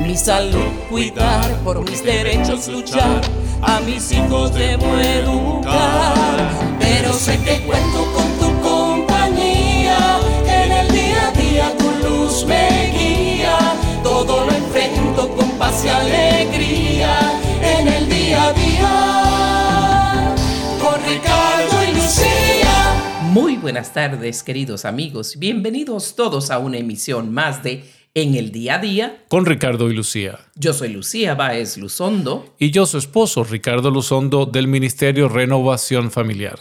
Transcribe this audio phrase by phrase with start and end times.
[0.00, 3.20] Mi salud cuidar, por mis derechos luchar.
[3.60, 11.28] A mis hijos debo educar, pero sé que cuento con tu compañía, en el día
[11.28, 13.58] a día tu luz me guía,
[14.04, 20.34] todo lo enfrento con paz y alegría, en el día a día,
[20.80, 22.94] con Ricardo y Lucía.
[23.32, 28.76] Muy buenas tardes queridos amigos, bienvenidos todos a una emisión más de en el día
[28.76, 29.24] a día.
[29.28, 30.38] Con Ricardo y Lucía.
[30.54, 32.54] Yo soy Lucía Báez Luzondo.
[32.58, 36.58] Y yo su esposo, Ricardo Luzondo, del Ministerio Renovación Familiar.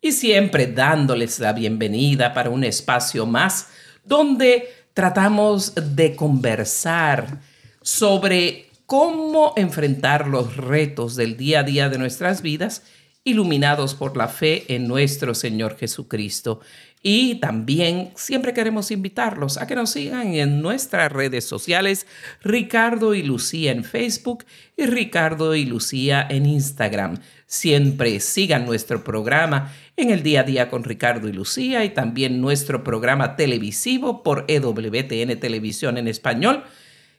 [0.00, 3.68] Y siempre dándoles la bienvenida para un espacio más
[4.04, 7.40] donde tratamos de conversar
[7.80, 12.82] sobre cómo enfrentar los retos del día a día de nuestras vidas
[13.24, 16.60] iluminados por la fe en nuestro Señor Jesucristo.
[17.04, 22.06] Y también siempre queremos invitarlos a que nos sigan en nuestras redes sociales,
[22.42, 24.44] Ricardo y Lucía en Facebook
[24.76, 27.18] y Ricardo y Lucía en Instagram.
[27.46, 32.40] Siempre sigan nuestro programa en el día a día con Ricardo y Lucía y también
[32.40, 36.62] nuestro programa televisivo por EWTN Televisión en Español,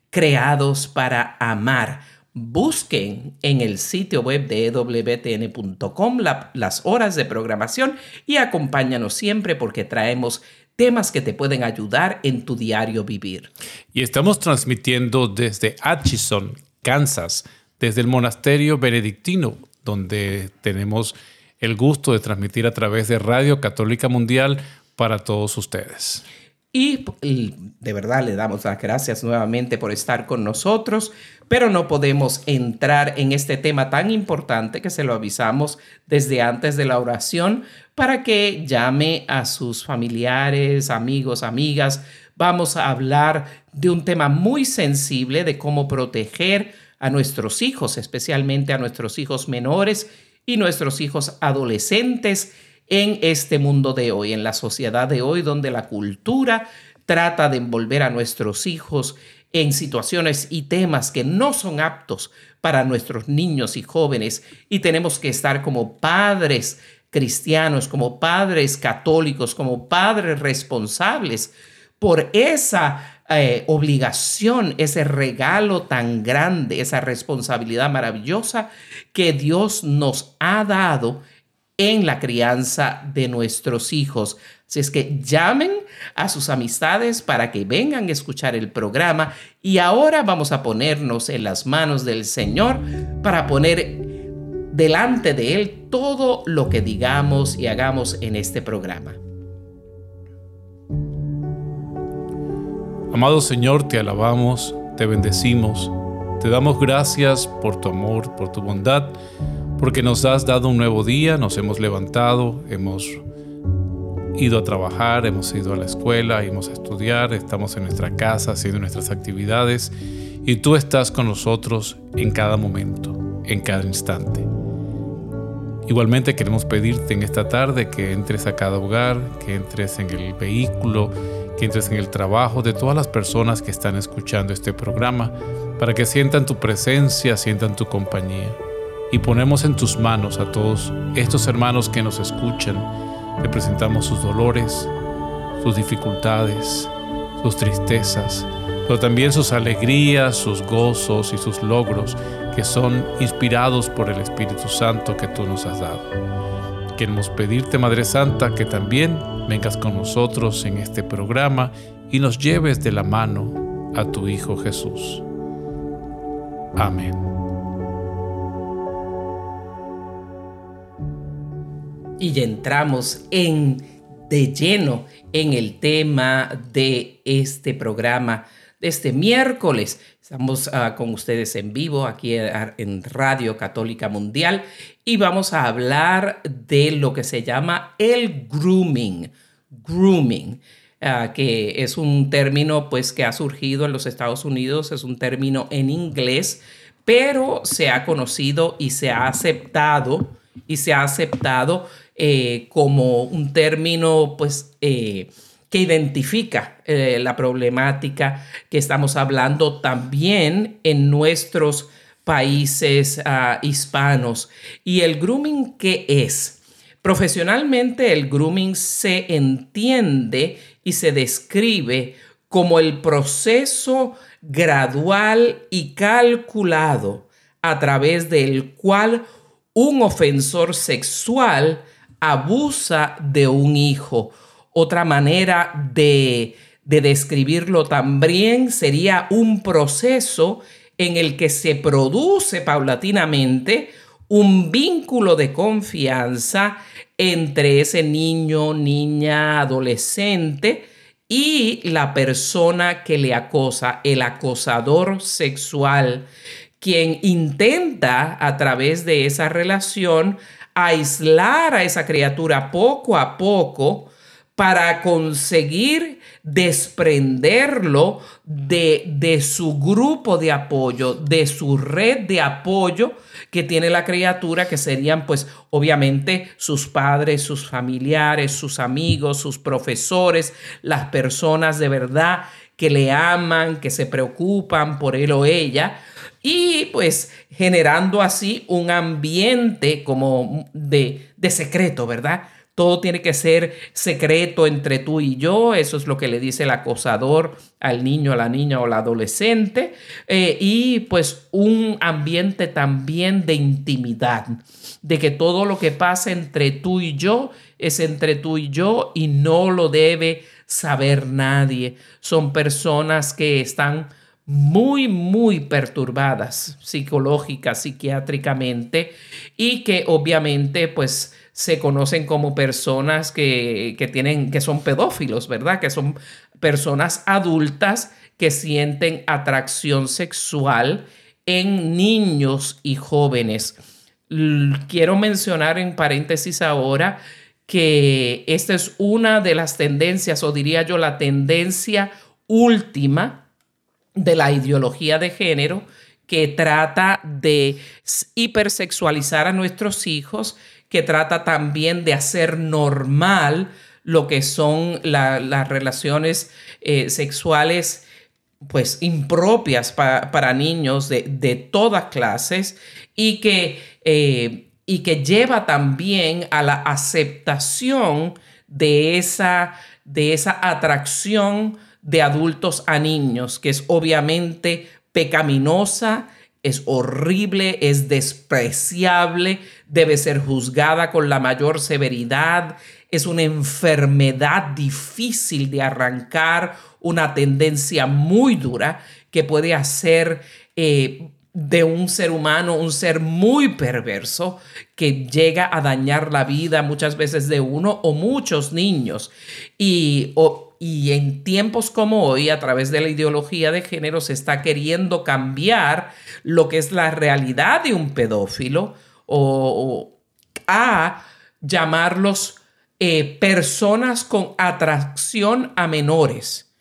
[0.10, 2.02] Creados para Amar
[2.34, 6.18] Busquen en el sitio web de ewtn.com
[6.54, 7.96] las horas de programación
[8.26, 10.42] y acompáñanos siempre porque traemos
[10.76, 13.52] temas que te pueden ayudar en tu diario vivir.
[13.94, 17.46] Y estamos transmitiendo desde Atchison, Kansas,
[17.80, 21.16] desde el monasterio benedictino, donde tenemos
[21.60, 24.60] el gusto de transmitir a través de Radio Católica Mundial
[24.96, 26.24] para todos ustedes.
[26.76, 27.06] Y,
[27.82, 31.12] de verdad le damos las gracias nuevamente por estar con nosotros,
[31.48, 36.76] pero no podemos entrar en este tema tan importante que se lo avisamos desde antes
[36.76, 37.64] de la oración
[37.94, 42.06] para que llame a sus familiares, amigos, amigas.
[42.36, 48.74] Vamos a hablar de un tema muy sensible de cómo proteger a nuestros hijos, especialmente
[48.74, 50.10] a nuestros hijos menores
[50.48, 52.54] y nuestros hijos adolescentes
[52.94, 56.70] en este mundo de hoy, en la sociedad de hoy, donde la cultura
[57.08, 59.16] trata de envolver a nuestros hijos
[59.52, 62.30] en situaciones y temas que no son aptos
[62.62, 64.44] para nuestros niños y jóvenes.
[64.70, 71.52] Y tenemos que estar como padres cristianos, como padres católicos, como padres responsables
[71.98, 78.70] por esa eh, obligación, ese regalo tan grande, esa responsabilidad maravillosa
[79.14, 81.24] que Dios nos ha dado
[81.78, 84.38] en la crianza de nuestros hijos.
[84.68, 85.72] Así es que llamen
[86.16, 91.30] a sus amistades para que vengan a escuchar el programa y ahora vamos a ponernos
[91.30, 92.80] en las manos del Señor
[93.22, 94.02] para poner
[94.72, 99.14] delante de Él todo lo que digamos y hagamos en este programa.
[103.14, 105.92] Amado Señor, te alabamos, te bendecimos,
[106.42, 109.10] te damos gracias por tu amor, por tu bondad
[109.80, 113.10] porque nos has dado un nuevo día, nos hemos levantado, hemos
[114.36, 118.54] ido a trabajar, hemos ido a la escuela, hemos a estudiar, estamos en nuestra casa
[118.54, 119.92] haciendo nuestras actividades
[120.46, 124.46] y tú estás con nosotros en cada momento, en cada instante.
[125.88, 130.34] Igualmente queremos pedirte en esta tarde que entres a cada hogar, que entres en el
[130.34, 131.12] vehículo,
[131.60, 135.32] que entres en el trabajo de todas las personas que están escuchando este programa,
[135.80, 138.50] para que sientan tu presencia, sientan tu compañía
[139.14, 142.84] y ponemos en tus manos a todos estos hermanos que nos escuchan.
[143.44, 144.90] Le presentamos sus dolores,
[145.62, 146.90] sus dificultades,
[147.44, 148.44] sus tristezas,
[148.88, 152.18] pero también sus alegrías, sus gozos y sus logros
[152.56, 156.02] que son inspirados por el Espíritu Santo que tú nos has dado.
[156.98, 161.72] Queremos pedirte, Madre Santa, que también vengas con nosotros en este programa
[162.10, 165.22] y nos lleves de la mano a tu Hijo Jesús.
[166.76, 167.33] Amén.
[172.24, 173.84] Y ya entramos en
[174.30, 178.46] de lleno en el tema de este programa
[178.80, 180.00] de este miércoles.
[180.22, 184.64] Estamos ah, con ustedes en vivo aquí en Radio Católica Mundial
[185.04, 189.30] y vamos a hablar de lo que se llama el grooming.
[189.86, 190.62] Grooming.
[191.02, 195.20] Ah, que es un término pues que ha surgido en los Estados Unidos, es un
[195.20, 196.62] término en inglés,
[197.04, 200.30] pero se ha conocido y se ha aceptado
[200.68, 205.32] y se ha aceptado eh, como un término pues eh,
[205.70, 211.90] que identifica eh, la problemática que estamos hablando también en nuestros
[212.24, 214.50] países ah, hispanos.
[214.84, 216.62] ¿Y el grooming qué es?
[217.02, 222.16] Profesionalmente el grooming se entiende y se describe
[222.48, 224.14] como el proceso
[224.44, 227.28] gradual y calculado
[227.64, 229.26] a través del cual
[229.74, 231.82] un ofensor sexual
[232.32, 234.32] abusa de un hijo.
[234.72, 236.56] Otra manera de,
[236.86, 240.62] describirlo también sería un proceso
[240.98, 243.92] en el que se produce paulatinamente
[244.28, 246.78] un vínculo de confianza
[247.18, 250.86] entre ese niño, niña, adolescente,
[251.28, 256.26] y la persona que le acosa, el acosador sexual,
[256.80, 260.38] quien intenta a través de esa relación
[260.76, 264.10] aislar a esa criatura poco a poco
[264.56, 273.14] para conseguir desprenderlo de, de, su grupo de apoyo, de su red de apoyo
[273.50, 279.58] que tiene la criatura, que serían pues obviamente sus padres, sus familiares, sus amigos, sus
[279.58, 280.54] profesores,
[280.84, 282.44] las personas de verdad
[282.76, 286.00] que le aman, que se preocupan por él o ella,
[286.44, 292.44] y pues generando así un ambiente como de, de secreto, ¿verdad?
[292.76, 295.76] Todo tiene que ser secreto entre tú y yo.
[295.76, 298.94] Eso es lo que le dice el acosador al niño, a la niña o al
[298.94, 299.94] adolescente.
[300.28, 304.48] Eh, y pues un ambiente también de intimidad,
[305.04, 309.12] de que todo lo que pasa entre tú y yo es entre tú y yo
[309.14, 311.98] y no lo debe saber nadie.
[312.22, 314.10] Son personas que están
[314.46, 319.14] muy, muy perturbadas psicológica, psiquiátricamente
[319.56, 325.80] y que obviamente pues se conocen como personas que, tienen, que son pedófilos, ¿verdad?
[325.80, 326.20] Que son
[326.60, 331.06] personas adultas que sienten atracción sexual
[331.46, 333.78] en niños y jóvenes.
[334.88, 337.20] Quiero mencionar en paréntesis ahora
[337.68, 342.12] que esta es una de las tendencias, o diría yo la tendencia
[342.48, 343.43] última
[344.14, 345.84] de la ideología de género
[346.28, 347.78] que trata de
[348.36, 350.58] hipersexualizar a nuestros hijos,
[350.90, 353.72] que trata también de hacer normal
[354.04, 356.52] lo que son las relaciones
[356.82, 358.06] eh, sexuales
[358.68, 362.78] pues impropias para niños de, todas clases
[363.16, 368.36] y que, eh, y que lleva también a la aceptación
[368.68, 369.74] de esa,
[370.06, 376.28] de esa atracción de adultos a niños, que es obviamente pecaminosa,
[376.62, 382.78] es horrible, es despreciable, debe ser juzgada con la mayor severidad,
[383.10, 390.42] es una enfermedad difícil de arrancar, una tendencia muy dura que puede hacer
[390.76, 394.60] eh, de un ser humano un ser muy perverso
[394.96, 399.32] que llega a dañar la vida muchas veces de uno o muchos niños.
[399.78, 400.32] Y
[400.86, 405.24] y en tiempos como hoy, a través de la ideología de género, se está queriendo
[405.24, 406.12] cambiar
[406.44, 408.94] lo que es la realidad de un pedófilo
[409.26, 410.20] o,
[410.68, 411.24] a
[411.62, 412.58] llamarlos
[413.00, 416.74] eh, personas con atracción a menores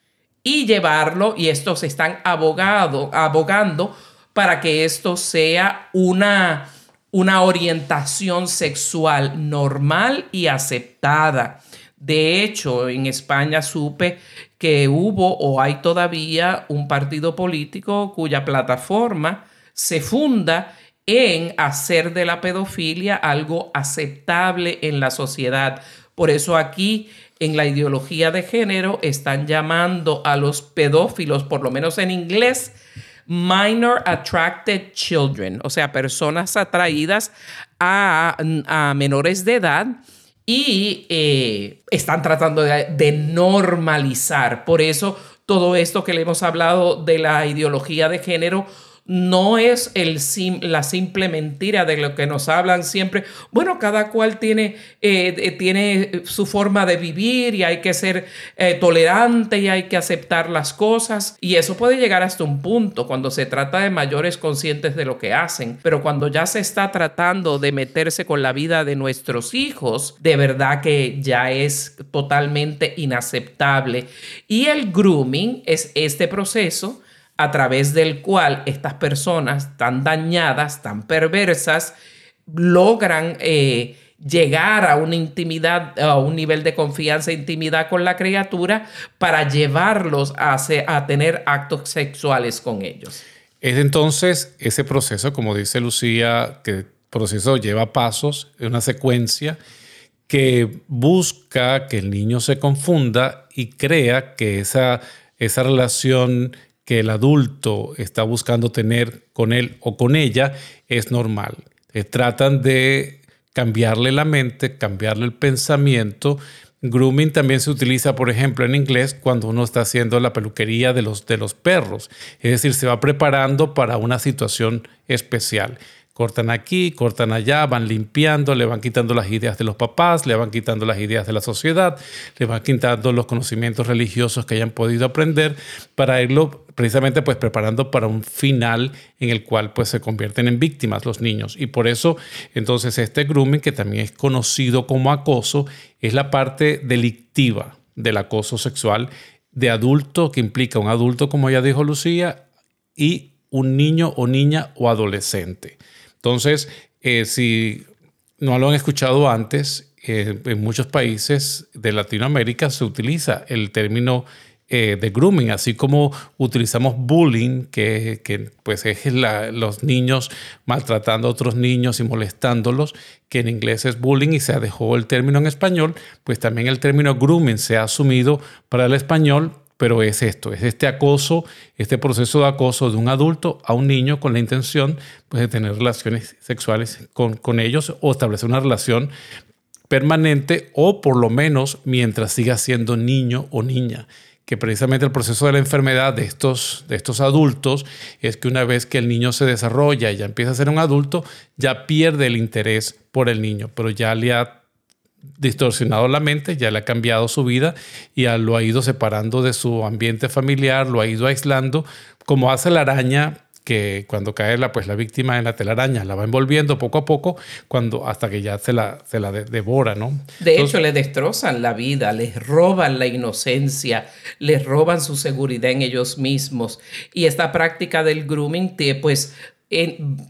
[0.42, 3.96] y llevarlo, y estos están abogado, abogando
[4.32, 6.68] para que esto sea una,
[7.12, 11.60] una orientación sexual normal y aceptada.
[12.02, 14.18] De hecho, en España supe
[14.58, 22.24] que hubo o hay todavía un partido político cuya plataforma se funda en hacer de
[22.24, 25.80] la pedofilia algo aceptable en la sociedad.
[26.16, 31.70] Por eso aquí en la ideología de género están llamando a los pedófilos, por lo
[31.70, 32.72] menos en inglés,
[33.26, 37.30] minor attracted children, o sea, personas atraídas
[37.78, 39.86] a, a menores de edad
[40.46, 44.64] y eh, están tratando de, normalizar.
[44.64, 48.66] Por eso todo esto que le hemos hablado de la ideología de género
[49.04, 50.20] no es el
[50.62, 53.24] la simple mentira de lo que nos hablan siempre.
[53.50, 58.26] Bueno, cada cual tiene, eh, eh, tiene su forma de vivir y hay que ser
[58.56, 61.36] eh, tolerante y hay que aceptar las cosas.
[61.40, 65.18] Y eso puede llegar hasta un punto cuando se trata de mayores conscientes de lo
[65.18, 65.78] que hacen.
[65.82, 70.36] Pero cuando ya se está tratando de meterse con la vida de nuestros hijos, de
[70.36, 74.06] verdad que ya es totalmente inaceptable.
[74.46, 77.01] Y el grooming es este proceso
[77.42, 81.94] a través del cual estas personas tan dañadas, tan perversas,
[82.54, 88.16] logran eh, llegar a una intimidad, a un nivel de confianza e intimidad con la
[88.16, 88.86] criatura
[89.18, 90.56] para llevarlos a,
[90.86, 93.22] a tener actos sexuales con ellos.
[93.60, 99.58] Es entonces ese proceso, como dice Lucía, que el proceso lleva pasos, es una secuencia
[100.26, 105.00] que busca que el niño se confunda y crea que esa,
[105.38, 110.54] esa relación que el adulto está buscando tener con él o con ella
[110.88, 111.56] es normal.
[111.92, 113.20] Eh, tratan de
[113.52, 116.38] cambiarle la mente, cambiarle el pensamiento.
[116.80, 121.02] Grooming también se utiliza, por ejemplo, en inglés cuando uno está haciendo la peluquería de
[121.02, 122.10] los, de los perros.
[122.40, 125.78] Es decir, se va preparando para una situación especial.
[126.12, 130.34] Cortan aquí, cortan allá, van limpiando, le van quitando las ideas de los papás, le
[130.34, 131.98] van quitando las ideas de la sociedad,
[132.38, 135.56] le van quitando los conocimientos religiosos que hayan podido aprender
[135.94, 140.58] para irlo precisamente pues preparando para un final en el cual pues se convierten en
[140.58, 141.56] víctimas los niños.
[141.58, 142.16] Y por eso
[142.54, 145.66] entonces este grooming que también es conocido como acoso
[146.00, 149.08] es la parte delictiva del acoso sexual
[149.50, 152.48] de adulto que implica un adulto como ya dijo Lucía
[152.94, 155.78] y un niño o niña o adolescente.
[156.22, 156.68] Entonces,
[157.00, 157.84] eh, si
[158.38, 164.24] no lo han escuchado antes, eh, en muchos países de Latinoamérica se utiliza el término
[164.68, 170.30] eh, de grooming, así como utilizamos bullying, que, pues es los niños
[170.64, 172.94] maltratando a otros niños y molestándolos,
[173.28, 176.78] que en inglés es bullying y se dejó el término en español, pues también el
[176.78, 181.44] término grooming se ha asumido para el español pero es esto, es este acoso,
[181.76, 184.96] este proceso de acoso de un adulto a un niño con la intención
[185.28, 189.10] pues, de tener relaciones sexuales con, con ellos o establecer una relación
[189.88, 194.06] permanente o por lo menos mientras siga siendo niño o niña.
[194.44, 197.84] Que precisamente el proceso de la enfermedad de estos, de estos adultos
[198.20, 200.78] es que una vez que el niño se desarrolla y ya empieza a ser un
[200.78, 201.24] adulto,
[201.56, 204.61] ya pierde el interés por el niño, pero ya le ha
[205.38, 207.74] distorsionado la mente, ya le ha cambiado su vida
[208.14, 211.84] y lo ha ido separando de su ambiente familiar, lo ha ido aislando,
[212.24, 216.14] como hace la araña que cuando cae la, pues, la víctima en la telaraña la
[216.14, 217.36] va envolviendo poco a poco
[217.68, 220.12] cuando, hasta que ya se la, se la devora, ¿no?
[220.40, 225.82] De hecho, le destrozan la vida, les roban la inocencia, les roban su seguridad en
[225.82, 226.80] ellos mismos.
[227.12, 229.36] Y esta práctica del grooming, pues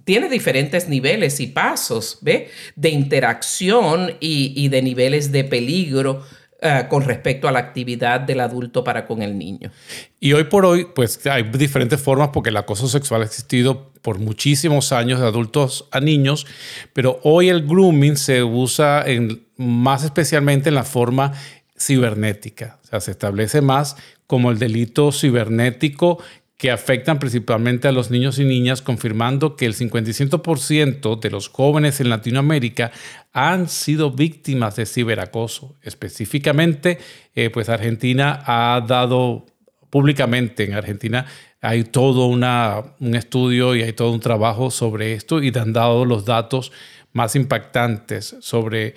[0.04, 2.48] tiene diferentes niveles y pasos ¿ve?
[2.76, 6.22] de interacción y, de niveles de peligro
[6.60, 9.72] eh, con respecto a la actividad del adulto para con el niño.
[10.20, 14.20] Y hoy por hoy, pues hay diferentes formas porque el acoso sexual ha existido por
[14.20, 16.46] muchísimos años de adultos a niños,
[16.92, 21.32] pero hoy el grooming se usa en, más especialmente en la forma
[21.76, 22.78] cibernética.
[22.84, 23.96] O sea, se establece más
[24.28, 26.22] como el delito cibernético
[26.62, 32.00] que afectan principalmente a los niños y niñas, confirmando que el 55% de los jóvenes
[32.00, 32.92] en Latinoamérica
[33.32, 35.74] han sido víctimas de ciberacoso.
[35.82, 36.98] Específicamente,
[37.34, 39.46] eh, pues Argentina ha dado
[39.90, 41.26] públicamente, en Argentina
[41.60, 46.24] hay todo un estudio y hay todo un trabajo sobre esto y han dado los
[46.24, 46.70] datos
[47.12, 48.94] más impactantes sobre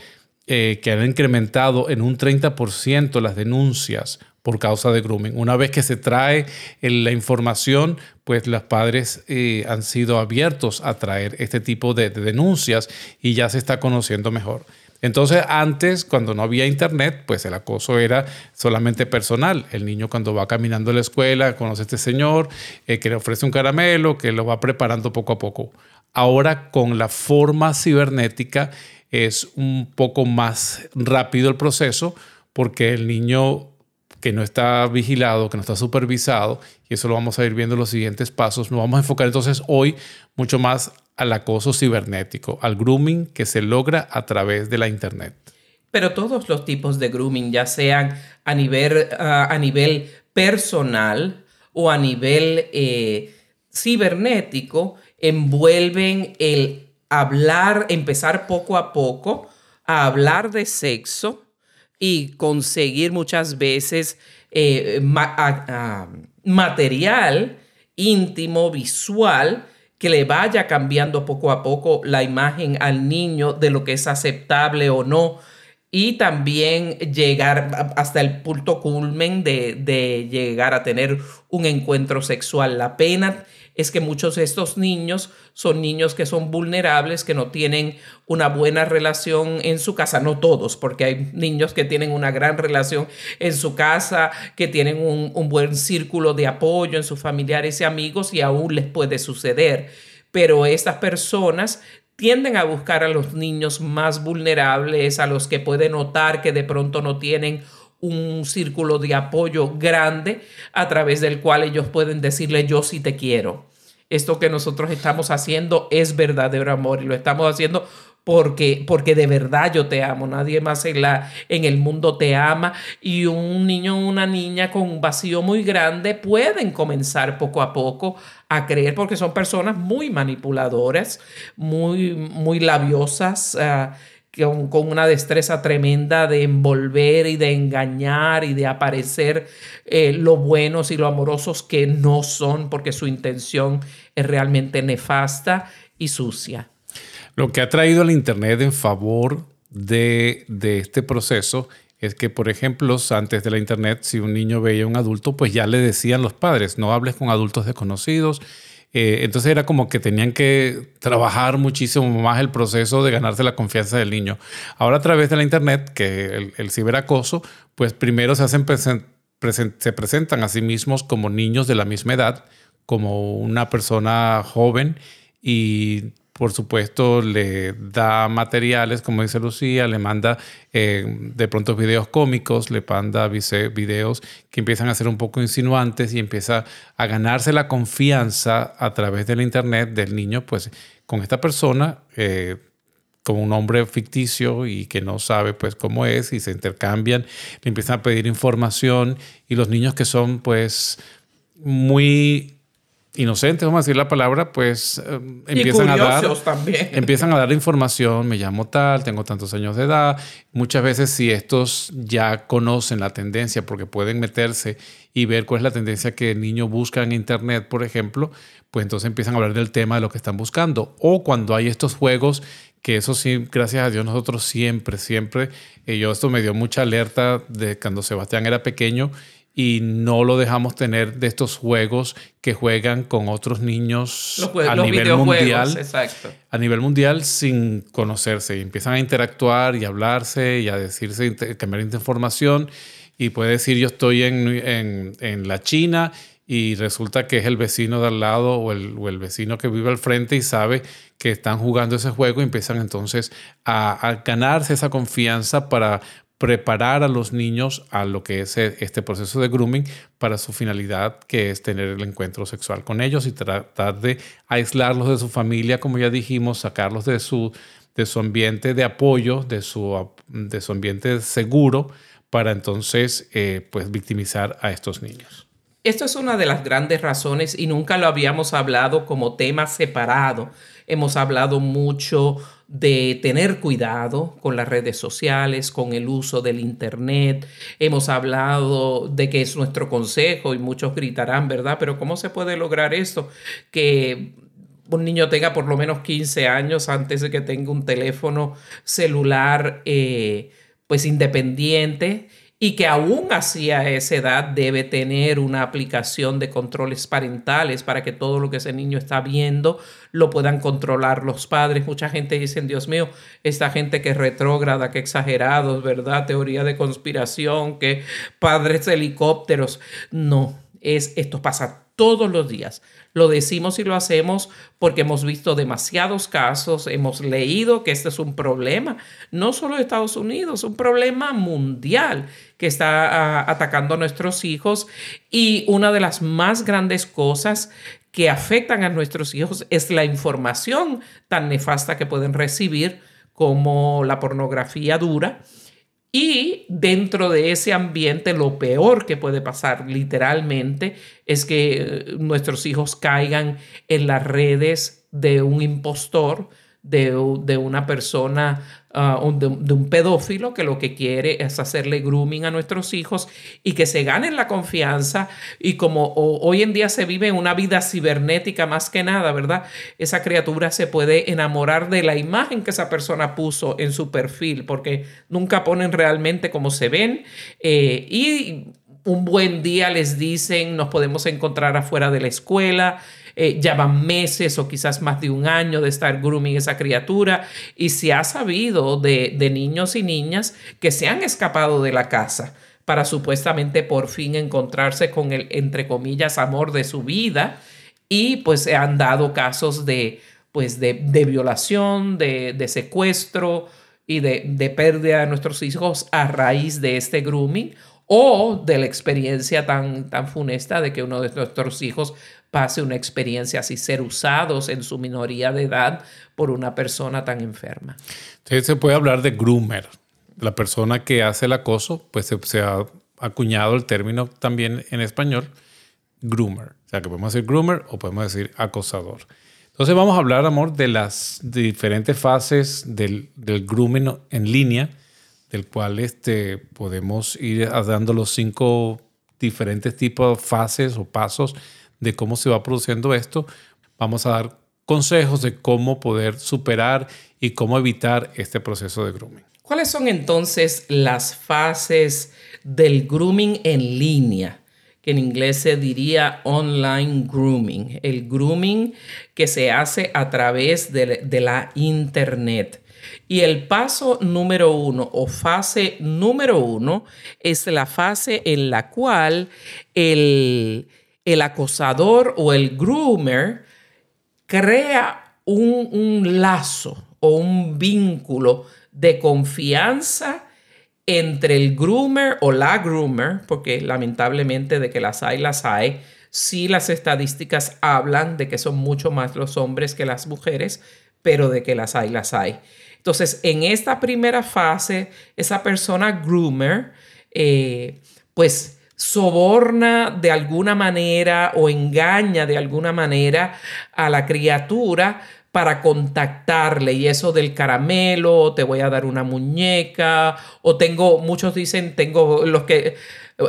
[0.48, 5.36] eh, que han incrementado en un 30% las denuncias por causa de grooming.
[5.36, 6.46] Una vez que se trae
[6.82, 12.90] la información, pues los padres eh, han sido abiertos a traer este tipo de, denuncias
[13.20, 14.68] y ya se está conociendo mejor.
[15.02, 19.66] Entonces, antes, cuando no había internet, pues el acoso era solamente personal.
[19.72, 22.50] El niño cuando va caminando a la escuela, conoce a este señor,
[22.86, 25.72] eh, que le ofrece un caramelo, que lo va preparando poco a poco.
[26.16, 28.72] Ahora, con la forma cibernética,
[29.12, 32.16] es un poco más rápido el proceso
[32.54, 33.68] porque el niño
[34.22, 37.76] que no está vigilado, que no está supervisado, y eso lo vamos a ir viendo
[37.76, 38.72] en los siguientes pasos.
[38.72, 39.96] Nos vamos a enfocar entonces hoy
[40.36, 45.36] mucho más al acoso cibernético, al grooming que se logra a través de la Internet.
[45.92, 51.92] Pero todos los tipos de grooming, ya sean a nivel, ah, a nivel personal o
[51.92, 53.36] a nivel eh,
[53.72, 54.96] cibernético,
[55.28, 59.48] envuelven el hablar, empezar poco a poco
[59.86, 61.46] a hablar de sexo,
[62.00, 64.18] y conseguir muchas veces
[64.52, 65.02] eh,
[66.44, 67.58] material
[67.96, 69.66] íntimo, visual,
[69.98, 74.08] que le vaya cambiando poco a poco la imagen al niño de lo que es
[74.08, 75.40] aceptable o no.
[75.92, 82.78] y también llegar hasta el punto culmen de, de llegar a tener un encuentro sexual.
[82.78, 87.52] La pena es que muchos de estos niños son niños que son vulnerables, que no
[87.52, 92.32] tienen una buena relación en su casa, no todos, porque hay niños que tienen una
[92.32, 93.08] gran relación
[93.40, 98.34] en su casa, que tienen un, buen círculo de apoyo en sus familiares y amigos
[98.34, 99.90] y aún les puede suceder.
[100.32, 101.82] Pero estas personas
[102.16, 106.64] tienden a buscar a los niños más vulnerables, a los que pueden notar que de
[106.64, 107.64] pronto no tienen
[108.08, 110.42] un círculo de apoyo grande
[110.74, 113.66] a través del cual ellos pueden decirle yo sí te quiero.
[114.10, 117.88] Esto que nosotros estamos haciendo es verdadero amor y lo estamos haciendo
[118.26, 120.28] porque, porque de verdad yo te amo.
[120.28, 124.72] Nadie más en, la, en el mundo te ama y un niño o una niña
[124.72, 128.16] con un vacío muy grande pueden comenzar poco a poco
[128.50, 131.20] a creer porque son personas muy manipuladoras,
[131.56, 133.56] muy, muy labiosas.
[133.56, 133.96] Ah,
[134.36, 139.48] con, una destreza tremenda de envolver y de engañar y de aparecer
[139.86, 143.80] eh, lo buenos y lo amorosos que no son porque su intención
[144.16, 146.70] es realmente nefasta y sucia.
[147.36, 151.68] Lo que ha traído el Internet en favor de, de este proceso
[152.00, 155.36] es que, por ejemplo, antes de la Internet, si un niño veía a un adulto,
[155.36, 158.42] pues ya le decían los padres, no hables con adultos desconocidos,
[158.98, 163.54] eh, entonces era como que tenían que trabajar muchísimo más el proceso de ganarse la
[163.54, 164.38] confianza del niño.
[164.78, 167.44] Ahora a través de la internet, que el, ciberacoso,
[167.76, 168.66] pues primero se hacen
[169.80, 172.46] se presentan a sí mismos como niños de la misma edad,
[172.86, 174.98] como una persona joven
[175.42, 180.38] y por supuesto, le da materiales, como dice Lucía, le manda
[180.74, 186.14] eh, de pronto videos cómicos, le manda videos que empiezan a ser un poco insinuantes
[186.14, 186.66] y empieza
[186.98, 190.72] a ganarse la confianza a través del Internet del niño, pues
[191.06, 192.00] con esta persona.
[192.18, 192.58] Eh,
[193.24, 197.26] como un hombre ficticio y que no sabe pues cómo es y se intercambian,
[197.64, 201.00] le empiezan a pedir información y los niños que son pues
[201.56, 202.55] muy
[203.18, 206.90] inocentes, vamos a decir la palabra, pues eh, empiezan a dar también.
[206.94, 210.18] empiezan a dar información, me llamo tal, tengo tantos años de edad.
[210.52, 214.78] Muchas veces si estos ya conocen la tendencia porque pueden meterse
[215.14, 218.32] y ver cuál es la tendencia que el niño busca en internet, por ejemplo,
[218.72, 220.96] pues entonces empiezan a hablar del tema de lo que están buscando.
[221.00, 222.44] O cuando hay estos juegos
[222.82, 225.50] que eso sí, gracias a Dios nosotros siempre, siempre,
[225.88, 229.10] eh, yo esto me dio mucha alerta de cuando Sebastián era pequeño
[229.58, 235.16] y no lo dejamos tener de estos juegos que juegan con otros niños a nivel
[235.16, 235.78] mundial.
[235.78, 236.30] Exacto.
[236.52, 238.58] A nivel mundial sin conocerse.
[238.58, 242.70] Y empiezan a interactuar y a hablarse y a decirse, cambiar información.
[243.18, 246.12] Y puede decir, yo estoy en, en, la China
[246.46, 249.70] y resulta que es el vecino de al lado o el, o el, vecino que
[249.70, 250.84] vive al frente y sabe
[251.18, 253.32] que están jugando ese juego y empiezan entonces
[253.64, 256.02] a, a ganarse esa confianza para
[256.38, 259.86] preparar a los niños a lo que es e, este proceso de grooming
[260.18, 264.18] para su finalidad, que es tener el encuentro sexual con ellos y tratar de
[264.48, 267.54] aislarlos de su familia, como ya dijimos, sacarlos de su,
[267.96, 271.92] de su ambiente de apoyo, de su, de su ambiente seguro,
[272.30, 275.48] para entonces eh, pues victimizar a estos niños.
[275.86, 280.50] Esto es una de las grandes razones y nunca lo habíamos hablado como tema separado.
[280.88, 282.38] Hemos hablado mucho
[282.68, 287.48] de tener cuidado con las redes sociales, con el uso del Internet.
[287.80, 291.78] Hemos hablado de que es nuestro consejo y muchos gritarán, ¿verdad?
[291.80, 293.30] Pero ¿cómo se puede lograr esto?
[293.72, 294.34] Que
[294.90, 299.82] un niño tenga por lo menos 15 años antes de que tenga un teléfono celular
[299.86, 300.52] eh,
[300.88, 307.06] pues independiente y que aún así a esa edad debe tener una aplicación de controles
[307.06, 309.78] parentales para que todo lo que ese niño está viendo
[310.12, 311.86] lo puedan controlar los padres.
[311.86, 313.10] Mucha gente dice, Dios mío,
[313.44, 316.28] esta gente que retrógrada, que exagerados, ¿verdad?
[316.28, 318.04] Teoría de conspiración, que
[318.40, 319.82] padres helicópteros.
[320.12, 322.82] No, es, esto pasa todos los días.
[323.16, 328.20] Lo decimos y lo hacemos porque hemos visto demasiados casos, hemos leído que este es
[328.20, 328.98] un problema,
[329.32, 334.88] no solo de Estados Unidos, un problema mundial que está ah, atacando a nuestros hijos
[335.32, 337.72] y una de las más grandes cosas
[338.12, 341.00] que afectan a nuestros hijos es la información
[341.30, 343.00] tan nefasta que pueden recibir
[343.32, 345.40] como la pornografía dura
[346.16, 352.66] y dentro de ese ambiente lo peor que puede pasar literalmente es que eh, nuestros
[352.66, 353.58] hijos caigan
[353.90, 356.48] en las redes de un impostor,
[356.84, 357.12] de,
[357.44, 362.52] de una persona Ah, de, un pedófilo que lo que quiere es hacerle grooming a
[362.52, 363.28] nuestros hijos
[363.62, 365.28] y que se ganen la confianza
[365.60, 369.66] y como hoy en día se vive una vida cibernética más que nada, ¿verdad?
[369.98, 374.64] Esa criatura se puede enamorar de la imagen que esa persona puso en su perfil
[374.64, 377.26] porque nunca ponen realmente cómo se ven
[377.60, 378.68] eh, y
[379.04, 383.00] un buen día les dicen nos podemos encontrar afuera de la escuela
[383.38, 387.48] eh, ya van meses o quizás más de un año de estar grooming esa criatura
[387.76, 392.56] y se ha sabido de, niños y niñas que se han escapado de la casa
[392.86, 397.58] para supuestamente por fin encontrarse con el, entre comillas, amor de su vida
[398.08, 400.22] y pues se han dado casos de,
[400.54, 400.94] pues de,
[401.26, 403.68] violación, de, secuestro
[404.08, 407.74] y de, de pérdida de nuestros hijos a raíz de este grooming
[408.08, 412.14] o de la experiencia tan, tan funesta de que uno de nuestros hijos
[412.56, 417.42] pase una experiencia así, ser usados en su minoría de edad por una persona tan
[417.42, 417.98] enferma.
[418.38, 419.90] Entonces se puede hablar de groomer,
[420.40, 422.86] la persona que hace el acoso, pues se, ha
[423.20, 425.50] acuñado el término también en español,
[426.22, 426.70] groomer.
[426.86, 429.28] O sea que podemos decir groomer o podemos decir acosador.
[429.72, 434.92] Entonces vamos a hablar, amor, de las diferentes fases del, del grooming en línea,
[435.50, 439.02] del cual este, podemos ir dando los cinco
[439.42, 441.54] diferentes tipos de fases o pasos
[442.00, 443.46] de cómo se va produciendo esto,
[443.98, 447.08] vamos a dar consejos de cómo poder superar
[447.40, 449.44] y cómo evitar este proceso de grooming.
[449.62, 454.62] ¿Cuáles son entonces las fases del grooming en línea?
[455.02, 458.96] que en inglés se diría online grooming, el grooming
[459.36, 462.82] que se hace a través de, de, la internet.
[463.28, 467.06] Y el paso número uno o fase número uno
[467.40, 469.50] es la fase en la cual
[469.94, 470.88] el,
[471.26, 473.66] el acosador o el groomer
[474.46, 480.46] crea un, lazo o un vínculo de confianza
[481.08, 486.68] entre el groomer o la groomer, porque lamentablemente de que las hay, las hay, sí
[486.68, 490.82] las estadísticas hablan de que son mucho más los hombres que las mujeres,
[491.22, 492.60] pero de que las hay, las hay.
[492.98, 496.92] Entonces, en esta primera fase, esa persona groomer,
[497.32, 498.02] eh,
[498.34, 503.60] pues soborna de alguna manera o engaña de alguna manera
[503.94, 506.94] a la criatura para contactarle.
[506.94, 512.46] Y eso del caramelo, te voy a dar una muñeca o tengo, muchos dicen, tengo
[512.46, 512.96] los que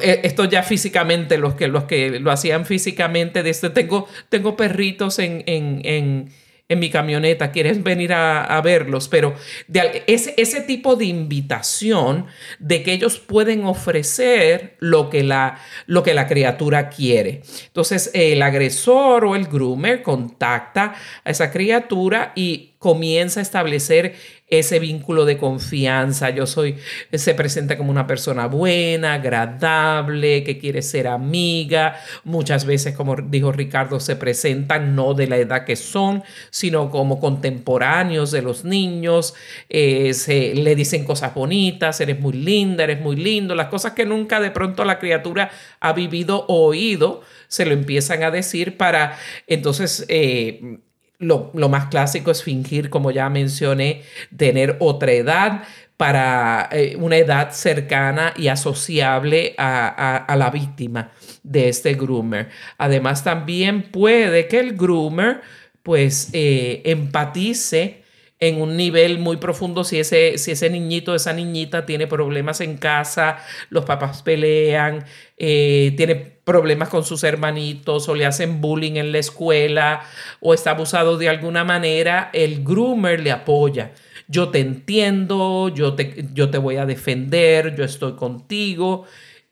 [0.02, 4.56] eh, esto ya físicamente, los que, los que lo hacían físicamente, de este, tengo, tengo
[4.56, 6.30] perritos en, en en
[6.74, 9.34] mi camioneta, quieres venir a, verlos, pero
[9.68, 12.26] de, ese, ese tipo de invitación
[12.58, 17.42] de que ellos pueden ofrecer lo que la, lo que la criatura quiere.
[17.66, 24.14] Entonces, el agresor o el groomer contacta a esa criatura y comienza a establecer
[24.48, 26.30] ese vínculo de confianza.
[26.30, 26.76] Yo soy,
[27.12, 31.96] se presenta como una persona buena, agradable, que quiere ser amiga.
[32.24, 37.18] Muchas veces, como dijo Ricardo, se presentan no de la edad que son, sino como
[37.18, 39.34] contemporáneos de los niños.
[39.68, 44.06] Eh, se, le dicen cosas bonitas, eres muy linda, eres muy lindo, las cosas que
[44.06, 49.18] nunca de pronto la criatura ha vivido o oído se lo empiezan a decir para
[49.46, 50.78] entonces eh,
[51.18, 54.02] lo, más clásico es fingir, como ya mencioné,
[54.36, 55.62] tener otra edad
[55.96, 62.48] para eh, una edad cercana y asociable a, la víctima de este groomer.
[62.76, 65.40] Además, también puede que el groomer
[65.82, 68.02] pues eh, empatice
[68.38, 72.76] en un nivel muy profundo si ese, si ese niñito, esa niñita tiene problemas en
[72.76, 73.38] casa,
[73.70, 75.04] los papás pelean,
[75.38, 80.02] eh, tiene problemas con sus hermanitos o le hacen bullying en la escuela
[80.40, 83.94] o está abusado de alguna manera, el groomer le apoya.
[84.28, 89.06] Yo te entiendo, yo te, yo te voy a defender, yo estoy contigo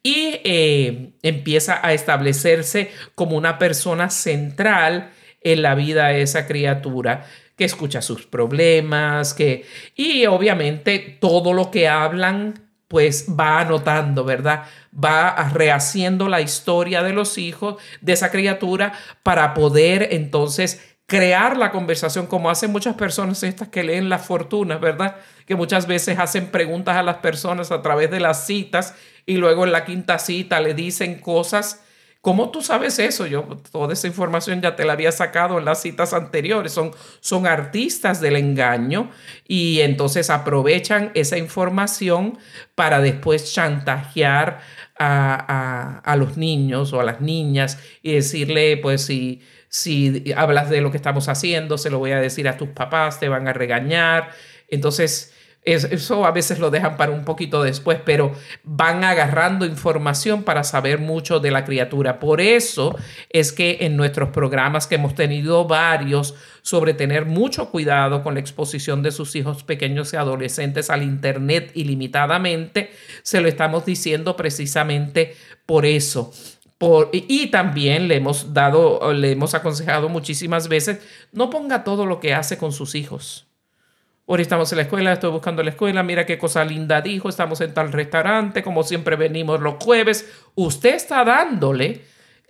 [0.04, 7.26] y eh, empieza a establecerse como una persona central en la vida de esa criatura
[7.56, 9.64] que escucha sus problemas, que
[9.96, 12.63] y obviamente todo lo que hablan
[12.94, 14.66] pues va anotando, ¿verdad?
[14.96, 18.92] Va rehaciendo la historia de los hijos de esa criatura
[19.24, 24.80] para poder entonces crear la conversación como hacen muchas personas estas que leen las fortunas,
[24.80, 25.16] ¿verdad?
[25.44, 28.94] Que muchas veces hacen preguntas a las personas a través de las citas
[29.26, 31.82] y luego en la quinta cita le dicen cosas
[32.24, 33.26] ¿Cómo tú sabes eso?
[33.26, 36.72] Yo toda esa información ya te la había sacado en las citas anteriores.
[36.72, 39.10] Son, son artistas del engaño
[39.46, 42.38] y entonces aprovechan esa información
[42.74, 44.62] para después chantajear
[44.98, 50.80] a, a, los niños o a las niñas y decirle, pues si, si hablas de
[50.80, 53.52] lo que estamos haciendo, se lo voy a decir a tus papás, te van a
[53.52, 54.30] regañar.
[54.68, 55.34] Entonces
[55.64, 58.32] eso a veces lo dejan para un poquito después, pero
[58.64, 62.20] van agarrando información para saber mucho de la criatura.
[62.20, 62.96] Por eso
[63.30, 68.40] es que en nuestros programas que hemos tenido varios sobre tener mucho cuidado con la
[68.40, 72.90] exposición de sus hijos pequeños y adolescentes al Internet ilimitadamente,
[73.22, 76.32] se lo estamos diciendo precisamente por eso.
[77.12, 80.98] Y también le hemos dado, le hemos aconsejado muchísimas veces,
[81.32, 83.46] no ponga todo lo que hace con sus hijos
[84.26, 87.60] Hoy estamos en la escuela, estoy buscando la escuela, mira qué cosa linda dijo, estamos
[87.60, 90.26] en tal restaurante, como siempre venimos los jueves.
[90.54, 92.00] Usted está dándole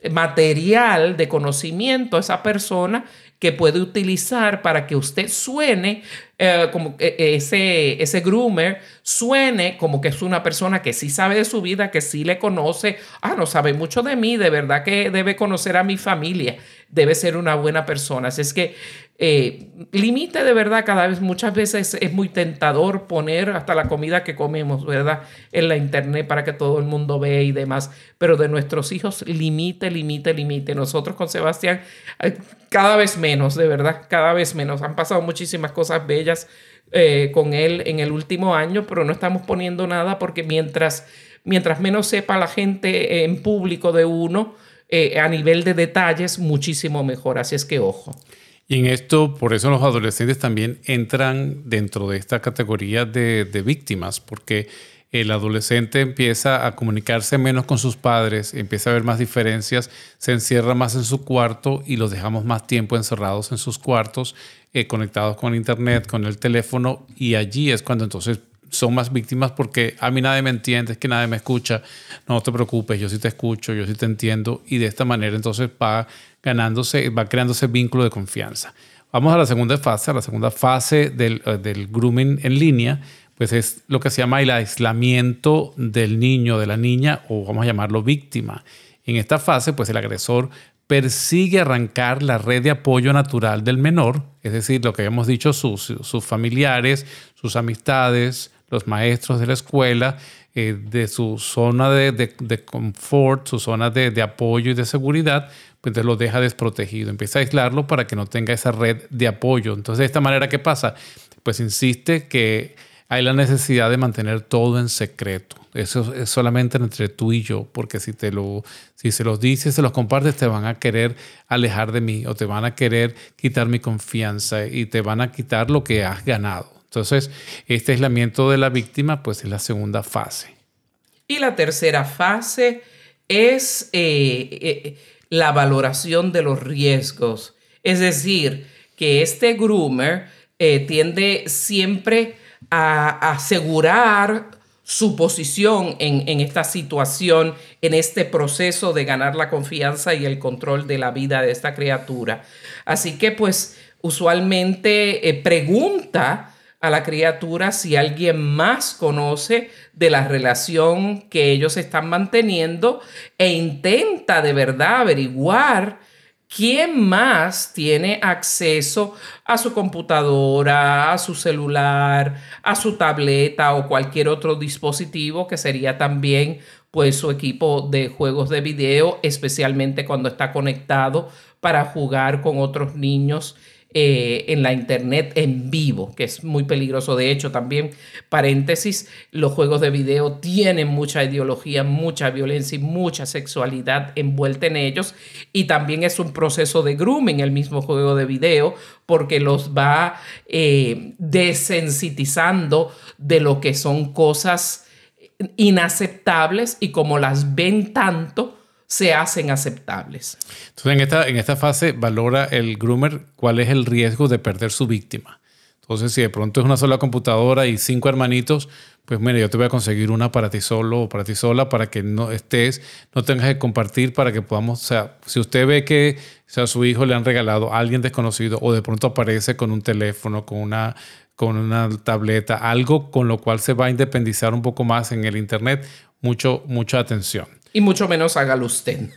[0.09, 3.07] material de conocimiento a esa persona
[3.41, 6.03] que puede utilizar para que usted suene
[6.39, 11.35] eh, como eh, ese, ese groomer suene como que es una persona que sí sabe
[11.35, 14.85] de su vida, que sí le conoce, ah, no sabe mucho de mí, de verdad
[14.85, 16.57] que debe conocer a mi familia,
[16.89, 18.29] debe ser una buena persona.
[18.29, 18.77] Así es que
[19.17, 24.25] eh, limite de verdad cada vez, muchas veces es muy tentador poner hasta la comida
[24.25, 25.23] que comemos, ¿verdad?
[25.53, 29.23] En la internet para que todo el mundo vea y demás, pero de nuestros hijos
[29.27, 30.75] limite, limite, limite.
[30.75, 31.81] Nosotros con Sebastián
[32.69, 34.83] cada vez menos, de verdad, cada vez menos.
[34.83, 36.49] Han pasado muchísimas cosas bellas
[36.91, 41.07] eh, con él en el último año, pero no estamos poniendo nada porque mientras,
[41.45, 44.55] mientras menos sepa la gente en público de uno,
[44.89, 47.39] eh, a nivel de detalles, muchísimo mejor.
[47.39, 48.13] Así es que ojo.
[48.67, 54.21] Y en esto, por eso los adolescentes también entran dentro de esta categoría de, víctimas,
[54.21, 54.69] porque
[55.13, 60.33] el adolescente empieza a comunicarse menos con sus padres, empieza a ver más diferencias, se
[60.33, 64.35] encierra más en su cuarto y los dejamos más tiempo encerrados en sus cuartos,
[64.73, 69.53] eh, conectados con internet, con el teléfono, y allí es cuando entonces son más víctimas
[69.53, 71.83] porque a mí nadie me entiende, es que nadie me escucha,
[72.27, 75.37] no te preocupes, yo sí te escucho, yo sí te entiendo, y de esta manera
[75.37, 76.09] entonces va
[76.45, 78.75] ganándose, va creándose vínculo de confianza.
[79.13, 83.01] Vamos a la segunda fase, a la segunda fase del, eh, del grooming en línea,
[83.37, 87.63] pues es lo que se llama el aislamiento del niño, de la niña, o vamos
[87.63, 88.65] a llamarlo víctima.
[89.05, 90.51] En esta fase, pues el agresor
[90.87, 95.53] persigue arrancar la red de apoyo natural del menor, es decir, lo que habíamos dicho,
[95.53, 100.19] sus, sus familiares, sus amistades, los maestros de la escuela,
[100.55, 105.51] eh, de su zona de, de, confort, su zona de, de, apoyo y de seguridad,
[105.81, 109.75] pues lo deja desprotegido, empieza a aislarlo para que no tenga esa red de apoyo.
[109.75, 110.95] Entonces, de esta manera, ¿qué pasa?
[111.43, 112.77] Pues insiste que
[113.09, 115.57] hay la necesidad de mantener todo en secreto.
[115.75, 118.63] Eso es solamente entre tú y yo, porque si, te lo,
[118.95, 121.17] si se los dices, se los compartes, te van a querer
[121.49, 125.33] alejar de mí o te van a querer quitar mi confianza y te van a
[125.33, 126.74] quitar lo que has ganado.
[126.95, 127.29] Entonces,
[127.67, 130.55] este aislamiento de la víctima, pues es la segunda fase.
[131.27, 132.83] Y la tercera fase
[133.27, 137.55] es eh, eh, la valoración de los riesgos.
[137.83, 140.29] Es decir, que este groomer
[140.61, 142.37] eh, tiende siempre
[142.71, 144.53] a asegurar
[144.85, 150.87] su posición en, esta situación, en este proceso de ganar la confianza y el control
[150.87, 152.45] de la vida de esta criatura.
[152.85, 156.54] Así que pues usualmente pregunta
[156.85, 163.01] a la criatura si alguien más conoce de la relación que ellos están manteniendo
[163.39, 165.99] e intenta de verdad averiguar
[166.47, 174.29] ¿Quién más tiene acceso a su computadora, a su celular, a su tableta o cualquier
[174.29, 176.61] otro dispositivo que sería también
[176.93, 182.95] pues su equipo de juegos de video, especialmente cuando está conectado para jugar con otros
[182.95, 183.57] niños
[183.97, 187.15] eh, en la internet en vivo, que es muy peligroso.
[187.15, 187.93] De hecho, también,
[188.29, 194.77] paréntesis, los juegos de video tienen mucha ideología, mucha violencia y mucha sexualidad envuelta en
[194.77, 195.15] ellos.
[195.53, 198.75] Y también es un proceso de grooming el mismo juego de video,
[199.07, 204.89] porque los va eh, desensitizando de lo que son cosas
[205.57, 210.39] inaceptables y como las ven tanto, se hacen aceptables.
[210.69, 214.71] Entonces, en esta, en esta fase valora el groomer cuál es el riesgo de perder
[214.71, 215.41] su víctima.
[215.85, 218.71] Entonces, si de pronto es una sola computadora y cinco hermanitos,
[219.05, 221.69] pues mira, yo te voy a conseguir una para ti solo o para ti sola
[221.69, 222.81] para que no estés,
[223.15, 226.17] no tengas que compartir para que podamos, o sea, si usted ve que
[226.57, 229.83] a su hijo le han regalado a alguien desconocido o de pronto aparece con un
[229.83, 230.97] teléfono, con una,
[231.37, 235.25] con una tableta, algo con lo cual se va a independizar un poco más en
[235.25, 235.87] el Internet,
[236.23, 239.11] mucho, mucha atención y mucho menos hágalo usted.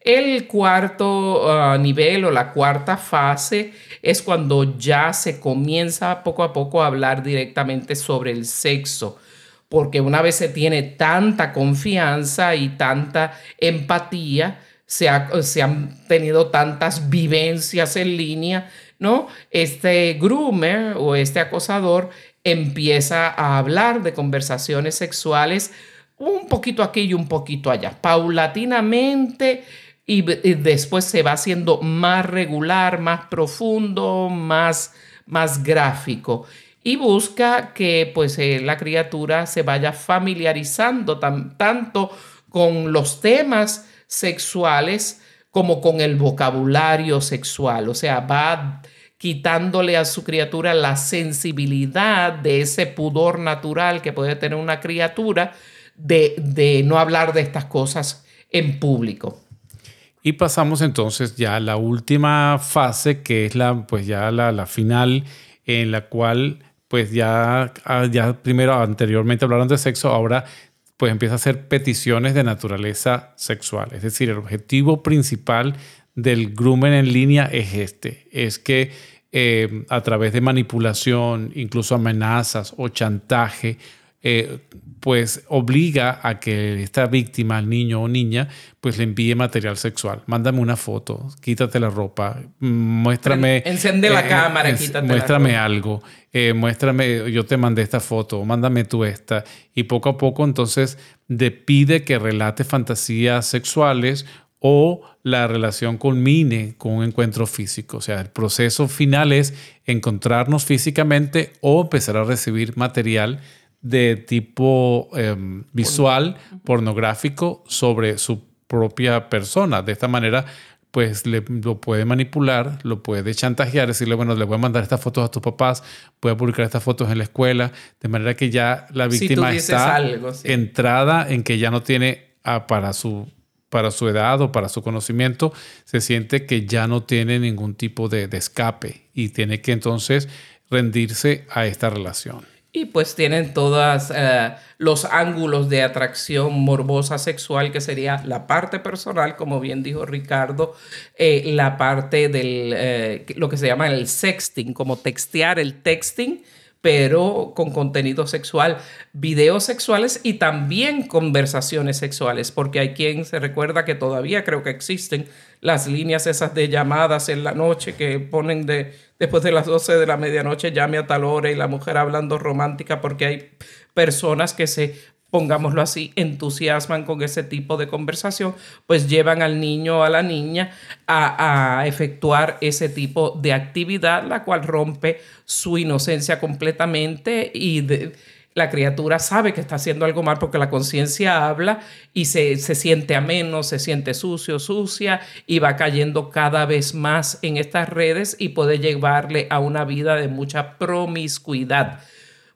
[0.00, 6.52] El cuarto ah, nivel o la cuarta fase es cuando ya se comienza poco a
[6.52, 9.18] poco a hablar directamente sobre el sexo,
[9.68, 15.08] porque una vez se tiene tanta confianza y tanta empatía, se,
[15.42, 19.28] se han tenido tantas vivencias en línea, ¿no?
[19.50, 22.10] Este groomer o este acosador
[22.42, 25.72] empieza a hablar de conversaciones sexuales
[26.30, 29.64] un poquito aquí y un poquito allá, paulatinamente
[30.06, 34.94] y, después se va haciendo más regular, más profundo, más,
[35.26, 36.46] más gráfico.
[36.84, 42.10] Y busca que pues eh, la criatura se vaya familiarizando tanto
[42.48, 48.80] con los temas sexuales como con el vocabulario sexual, o sea, va
[49.18, 55.52] quitándole a su criatura la sensibilidad de ese pudor natural que puede tener una criatura
[55.96, 59.40] de, no hablar de estas cosas en público.
[60.22, 64.66] Y pasamos entonces ya a la última fase, que es la, pues ya la, la
[64.66, 65.24] final,
[65.64, 70.44] en la cual, pues ya, ah, ya primero anteriormente hablaron de sexo, ahora
[70.96, 73.88] pues empieza a hacer peticiones de naturaleza sexual.
[73.92, 75.74] Es decir, el objetivo principal
[76.14, 78.92] del groomer en línea es este, es que
[79.32, 83.78] eh, a través de manipulación, incluso amenazas o chantaje,
[84.22, 84.58] eh,
[85.00, 88.48] pues obliga a que esta víctima, el niño o niña,
[88.80, 90.22] pues le envíe material sexual.
[90.26, 93.64] Mándame una foto, quítate la ropa, muéstrame...
[93.66, 98.84] Enciende la eh, cámara, quítate Muéstrame algo, eh, muéstrame, yo te mandé esta foto, mándame
[98.84, 99.42] tú esta.
[99.74, 104.24] Y poco a poco entonces le pide que relate fantasías sexuales
[104.60, 107.96] o la relación culmine con un encuentro físico.
[107.96, 109.52] O sea, el proceso final es
[109.84, 113.40] encontrarnos físicamente o empezar a recibir material
[113.82, 119.82] de tipo em, visual, pornográfico, sobre su propia persona.
[119.82, 120.46] De esta manera,
[120.92, 125.00] pues le, lo puede manipular, lo puede chantajear, decirle, bueno, le voy a mandar estas
[125.00, 125.82] fotos a tus papás,
[126.20, 130.00] voy a publicar estas fotos en la escuela, de manera que ya la víctima está
[130.44, 132.36] entrada en que ya no tiene
[132.68, 133.28] para su
[133.68, 138.10] para su edad o para su conocimiento, se siente que ya no tiene ningún tipo
[138.10, 140.28] de escape y tiene que entonces
[140.70, 142.51] rendirse a esta relación.
[142.74, 148.78] Y pues tienen todos eh, los ángulos de atracción morbosa sexual, que sería la parte
[148.78, 150.74] personal, como bien dijo Ricardo,
[151.16, 156.44] eh, la parte del, eh, lo que se llama el sexting, como textear el texting,
[156.82, 158.78] pero con contenido sexual,
[159.12, 164.70] videos sexuales y también conversaciones sexuales, porque hay quien se recuerda que todavía creo que
[164.70, 165.26] existen
[165.60, 169.94] las líneas esas de llamadas en la noche que ponen de después de las 12
[169.94, 173.50] de la medianoche llame a tal hora y la mujer hablando romántica porque hay
[173.94, 174.96] personas que se
[175.32, 178.54] pongámoslo así, entusiasman con ese tipo de conversación,
[178.86, 180.72] pues llevan al niño o a la niña
[181.06, 187.80] a, efectuar ese tipo de actividad, la cual rompe su inocencia completamente y
[188.52, 191.80] la criatura sabe que está haciendo algo mal porque la conciencia habla
[192.12, 197.38] y se, se, siente ameno, se siente sucio, sucia y va cayendo cada vez más
[197.40, 202.00] en estas redes y puede llevarle a una vida de mucha promiscuidad.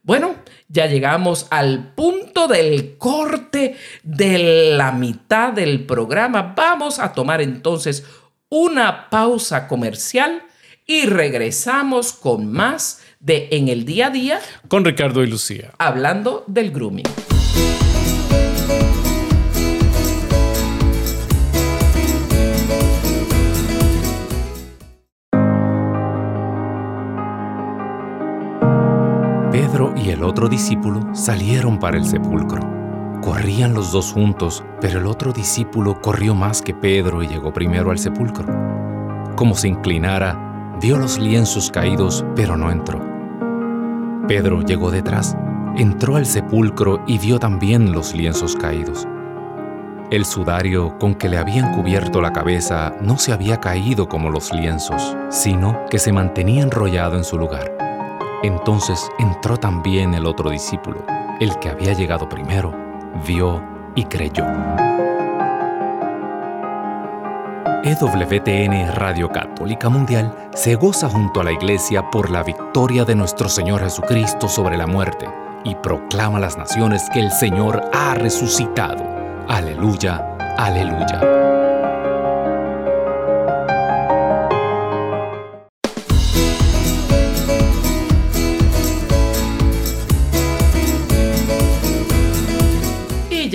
[0.06, 0.36] Bueno,
[0.68, 6.54] ya llegamos al punto del corte de la mitad del programa.
[6.56, 8.06] Vamos a tomar entonces
[8.48, 10.44] una pausa comercial
[10.86, 15.72] y regresamos con más de En el Día a Día con Ricardo y Lucía.
[15.76, 17.02] Hablando del grooming.
[30.36, 32.60] Otro discípulo salieron para el sepulcro.
[33.22, 37.90] Corrían los dos juntos, pero el otro discípulo corrió más que Pedro y llegó primero
[37.90, 38.44] al sepulcro.
[39.34, 43.00] Como se inclinara, vio los lienzos caídos, pero no entró.
[44.28, 45.34] Pedro llegó detrás,
[45.74, 49.08] entró al sepulcro y vio también los lienzos caídos.
[50.10, 54.52] El sudario con que le habían cubierto la cabeza no se había caído como los
[54.52, 57.85] lienzos, sino que se mantenía enrollado en su lugar.
[58.42, 61.04] Entonces entró también el otro discípulo,
[61.40, 62.72] el que había llegado primero,
[63.26, 63.62] vio
[63.94, 64.44] y creyó.
[67.82, 73.48] EWTN Radio Católica Mundial se goza junto a la Iglesia por la victoria de nuestro
[73.48, 75.26] Señor Jesucristo sobre la muerte
[75.64, 79.04] y proclama a las naciones que el Señor ha resucitado.
[79.48, 81.65] Aleluya, aleluya.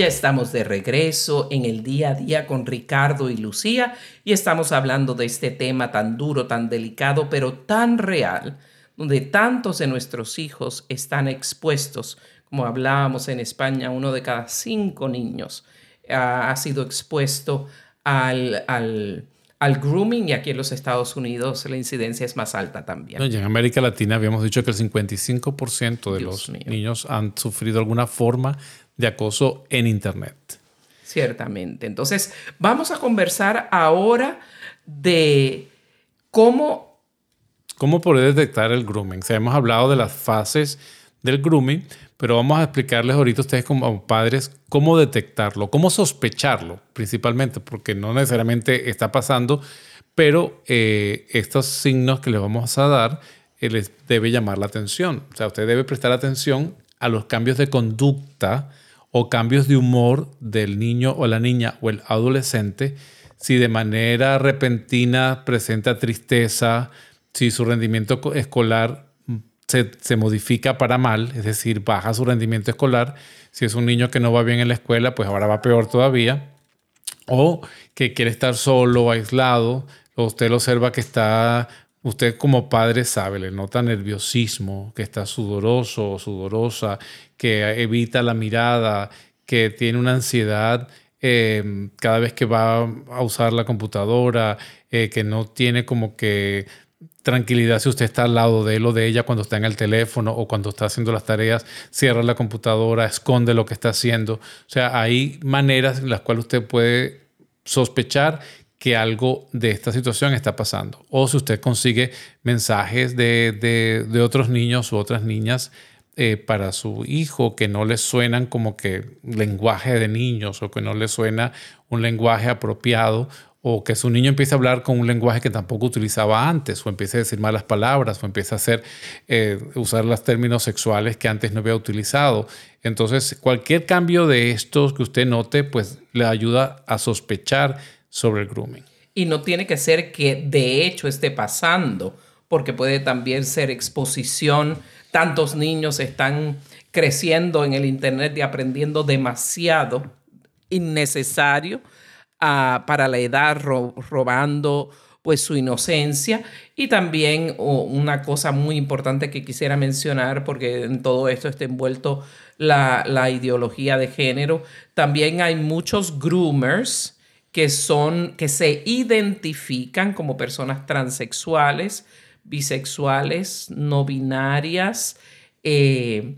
[0.02, 4.72] Ya estamos de regreso en el día a día con Ricardo y Lucía y estamos
[4.72, 8.58] hablando de este tema tan duro, tan delicado, pero tan real,
[8.96, 12.18] donde tantos de nuestros hijos están expuestos.
[12.50, 15.64] Como hablábamos en España, uno de cada cinco niños
[16.10, 17.68] ha, sido expuesto
[18.02, 19.28] al, al,
[19.62, 23.22] al grooming y aquí en los Estados Unidos la incidencia es más alta también.
[23.22, 28.58] en América Latina habíamos dicho que el 55% de los niños han sufrido alguna forma
[28.96, 30.34] de acoso en Internet.
[31.04, 31.86] Ciertamente.
[31.86, 34.40] Entonces, vamos a conversar ahora
[34.84, 35.68] de
[36.32, 37.00] cómo...
[37.78, 39.20] ¿Cómo poder detectar el grooming?
[39.20, 40.80] O hemos hablado de las fases
[41.22, 41.84] del grooming,
[42.16, 47.94] pero vamos a explicarles ahorita a ustedes como padres cómo detectarlo, cómo sospecharlo principalmente, porque
[47.94, 49.60] no necesariamente está pasando,
[50.14, 53.20] pero eh, estos signos que les vamos a dar
[53.60, 55.22] eh, les debe llamar la atención.
[55.32, 58.70] O sea, usted debe prestar atención a los cambios de conducta
[59.10, 62.96] o cambios de humor del niño o la niña o el adolescente,
[63.36, 66.90] si de manera repentina presenta tristeza,
[67.32, 69.11] si su rendimiento escolar
[69.72, 73.14] se, modifica para mal, es decir, baja su rendimiento escolar.
[73.50, 75.88] Si es un niño que no va bien en la escuela, pues ahora va peor
[75.88, 76.50] todavía.
[77.26, 77.60] O
[77.94, 81.68] que quiere estar solo, aislado, usted lo observa que está,
[82.02, 86.98] usted como padre sabe, le nota nerviosismo, que está sudoroso o sudorosa,
[87.36, 89.10] que evita la mirada,
[89.46, 90.88] que tiene una ansiedad
[91.24, 94.58] eh, cada vez que va a usar la computadora,
[94.90, 96.66] eh, que no tiene como que
[97.22, 99.76] tranquilidad si usted está al lado de él o de ella cuando está en el
[99.76, 104.34] teléfono o cuando está haciendo las tareas, cierra la computadora, esconde lo que está haciendo.
[104.34, 107.22] O sea, hay maneras en las cuales usted puede
[107.64, 108.40] sospechar
[108.82, 111.06] que algo de esta situación está pasando.
[111.08, 112.10] O si usted consigue
[112.42, 115.70] mensajes de, otros niños u otras niñas
[116.16, 120.80] eh, para su hijo que no le suenan como que lenguaje de niños o que
[120.80, 121.52] no le suena
[121.88, 123.28] un lenguaje apropiado
[123.62, 126.88] o que su niño empiece a hablar con un lenguaje que tampoco utilizaba antes, o
[126.88, 128.82] empiece a decir malas palabras, o empiece a hacer,
[129.28, 132.48] eh, usar los términos sexuales que antes no había utilizado.
[132.82, 138.48] Entonces, cualquier cambio de estos que usted note, pues le ayuda a sospechar sobre el
[138.48, 138.84] grooming.
[139.14, 144.76] Y no tiene que ser que de hecho esté pasando, porque puede también ser exposición.
[145.12, 146.58] Tantos niños están
[146.90, 150.10] creciendo en el Internet y aprendiendo demasiado
[150.68, 151.80] innecesario
[152.86, 154.90] para la edad, robando
[155.22, 156.42] pues su inocencia.
[156.74, 162.24] Y también una cosa muy importante que quisiera mencionar, porque en todo esto está envuelto
[162.58, 164.62] la, la ideología de género,
[164.94, 167.18] también hay muchos groomers
[167.52, 172.06] que son, que se identifican como personas transexuales,
[172.44, 175.16] bisexuales, no binarias
[175.62, 176.36] eh,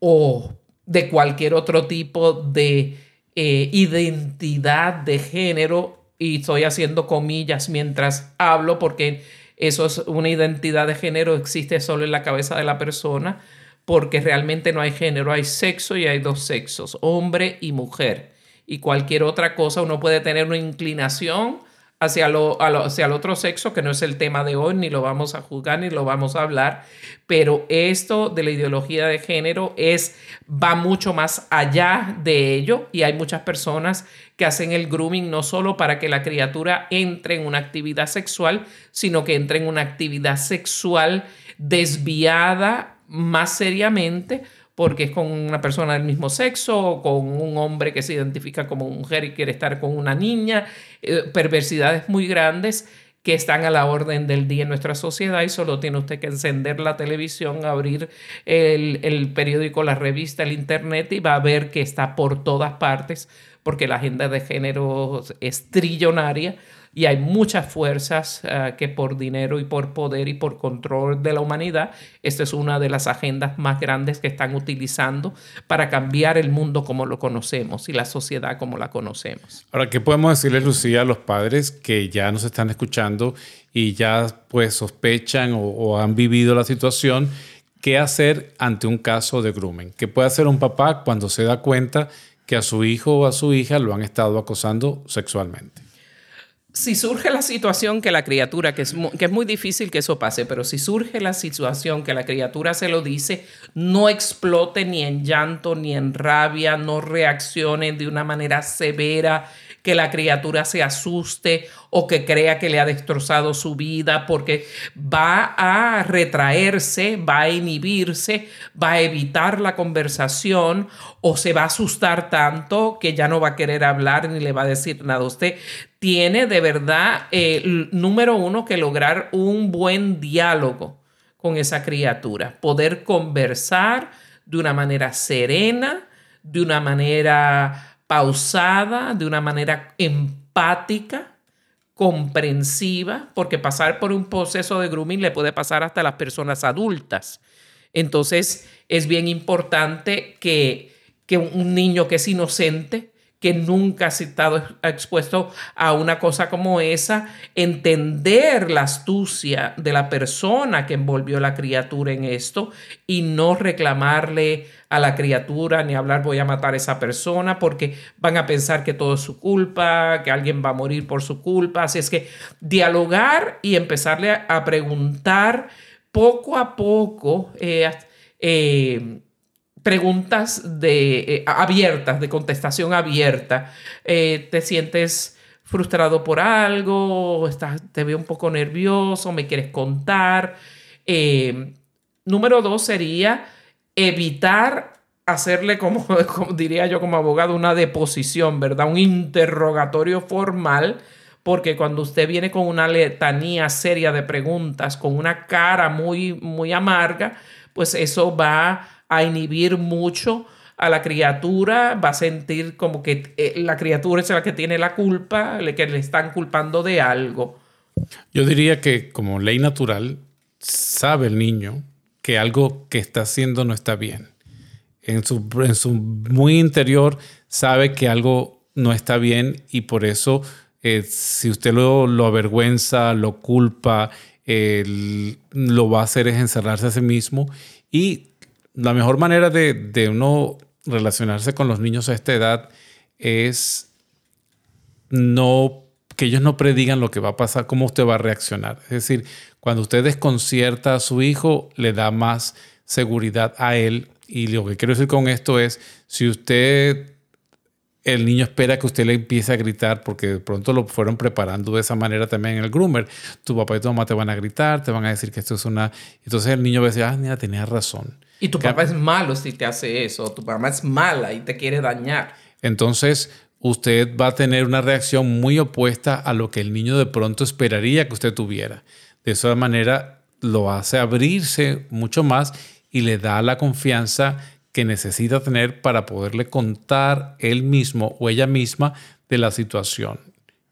[0.00, 0.54] o
[0.86, 2.98] de cualquier otro tipo de
[3.34, 9.22] eh, identidad de género, y estoy haciendo comillas mientras hablo porque
[9.56, 13.40] eso es una identidad de género, existe solo en la cabeza de la persona,
[13.84, 18.32] porque realmente no hay género, hay sexo y hay dos sexos, hombre y mujer.
[18.66, 21.58] Y cualquier otra cosa, uno puede tener una inclinación
[22.02, 25.02] hacia, lo, hacia el otro sexo, que no es el tema de hoy, ni lo
[25.02, 26.84] vamos a juzgar, ni lo vamos a hablar,
[27.28, 30.16] pero esto de la ideología de género es,
[30.50, 34.04] va mucho más allá de ello y hay muchas personas
[34.36, 38.66] que hacen el grooming no solo para que la criatura entre en una actividad sexual,
[38.90, 41.26] sino que entre en una actividad sexual
[41.56, 44.42] desviada más seriamente
[44.74, 48.88] porque es con una persona del mismo sexo con un hombre que se identifica como
[48.88, 50.66] mujer y quiere estar con una niña,
[51.02, 52.88] eh, perversidades muy grandes
[53.22, 56.26] que están a la orden del día en nuestra sociedad y solo tiene usted que
[56.26, 58.08] encender la televisión, abrir
[58.46, 62.74] el, el periódico, la revista, el internet y va a ver que está por todas
[62.74, 63.28] partes
[63.62, 66.56] porque la agenda de género es trillonaria
[66.94, 71.32] y hay muchas fuerzas eh, que por dinero y por poder y por control de
[71.32, 75.32] la humanidad, esta es una de las agendas más grandes que están utilizando
[75.66, 79.66] para cambiar el mundo como lo conocemos y la sociedad como la conocemos.
[79.72, 83.34] Ahora, ¿qué podemos decirle, Lucía, a los padres que ya nos están escuchando
[83.72, 87.30] y ya pues sospechan o, o han vivido la situación?
[87.80, 89.92] ¿Qué hacer ante un caso de grooming?
[89.96, 92.08] ¿Qué puede hacer un papá cuando se da cuenta
[92.46, 95.81] que a su hijo o a su hija lo han estado acosando sexualmente?
[96.72, 100.18] Si surge la situación que la criatura, que es, que es muy difícil que eso
[100.18, 105.02] pase, pero si surge la situación que la criatura se lo dice, no explote ni
[105.02, 109.50] en llanto ni en rabia, no reaccione de una manera severa
[109.82, 114.66] que la criatura se asuste o que crea que le ha destrozado su vida, porque
[114.96, 118.48] va a retraerse, va a inhibirse,
[118.80, 120.88] va a evitar la conversación
[121.20, 124.52] o se va a asustar tanto que ya no va a querer hablar ni le
[124.52, 125.24] va a decir nada.
[125.24, 125.56] Usted
[125.98, 131.00] tiene de verdad, eh, número uno, que lograr un buen diálogo
[131.36, 134.12] con esa criatura, poder conversar
[134.46, 136.08] de una manera serena,
[136.44, 141.38] de una manera pausada, de una manera empática,
[141.94, 146.62] comprensiva, porque pasar por un proceso de grooming le puede pasar hasta a las personas
[146.62, 147.40] adultas.
[147.94, 150.94] Entonces es bien importante que,
[151.24, 153.11] que un niño que es inocente
[153.42, 157.26] que nunca ha estado expuesto a una cosa como esa,
[157.56, 162.70] entender la astucia de la persona que envolvió la criatura en esto
[163.04, 167.96] y no reclamarle a la criatura ni hablar voy a matar a esa persona porque
[168.18, 171.42] van a pensar que todo es su culpa, que alguien va a morir por su
[171.42, 171.82] culpa.
[171.82, 172.28] Así es que
[172.60, 175.68] dialogar y empezarle a preguntar
[176.12, 177.50] poco a poco.
[177.58, 177.90] Eh,
[178.38, 179.20] eh,
[179.82, 183.72] preguntas de, eh, abiertas, de contestación abierta.
[184.04, 190.56] Eh, te sientes frustrado por algo, estás, te veo un poco nervioso, me quieres contar.
[191.06, 191.72] Eh,
[192.24, 193.46] número dos sería
[193.96, 194.92] evitar
[195.26, 198.88] hacerle, como, como, diría yo como abogado, una deposición, ¿verdad?
[198.88, 201.00] Un interrogatorio formal,
[201.42, 206.72] porque cuando usted viene con una letanía seria de preguntas, con una cara muy, muy
[206.72, 207.38] amarga,
[207.72, 210.46] pues eso va a inhibir mucho
[210.78, 214.78] a la criatura, va a sentir como que eh, la criatura es la que tiene
[214.78, 217.58] la culpa, que le están culpando de algo.
[218.32, 220.18] Yo diría que como ley natural,
[220.58, 221.82] sabe el niño
[222.22, 224.30] que algo que está haciendo no está bien.
[225.02, 230.42] En su, en su muy interior sabe que algo no está bien y por eso
[230.82, 234.10] eh, si usted lo, lo, avergüenza, lo culpa,
[234.46, 237.48] lo va a hacer es encerrarse a sí mismo
[237.90, 238.31] y
[238.74, 242.68] la mejor manera de, uno relacionarse con los niños a esta edad
[243.18, 243.92] es
[245.10, 245.84] no
[246.16, 248.78] que ellos no predigan lo que va a pasar, cómo usted va a reaccionar.
[248.84, 249.24] Es decir,
[249.60, 252.54] cuando usted desconcierta a su hijo, le da más
[252.84, 254.08] seguridad a él.
[254.26, 257.14] Y lo que quiero decir con esto es, si usted,
[258.04, 261.72] el niño espera que usted le empiece a gritar, porque de pronto lo fueron preparando
[261.72, 263.08] de esa manera también en el groomer,
[263.42, 265.54] tu papá y tu mamá te van a gritar, te van a decir que esto
[265.54, 265.92] es una...
[266.24, 268.18] Entonces el niño va a decir, ah, mira, tenía razón.
[268.42, 271.56] Y tu papá es malo si te hace eso, tu mamá es mala y te
[271.56, 272.34] quiere dañar.
[272.60, 273.30] Entonces,
[273.60, 277.44] usted va a tener una reacción muy opuesta a lo que el niño de pronto
[277.44, 278.82] esperaría que usted tuviera.
[279.24, 282.52] De esa manera lo hace abrirse mucho más
[282.90, 284.38] y le da la confianza
[284.72, 288.94] que necesita tener para poderle contar él mismo o ella misma
[289.28, 290.18] de la situación.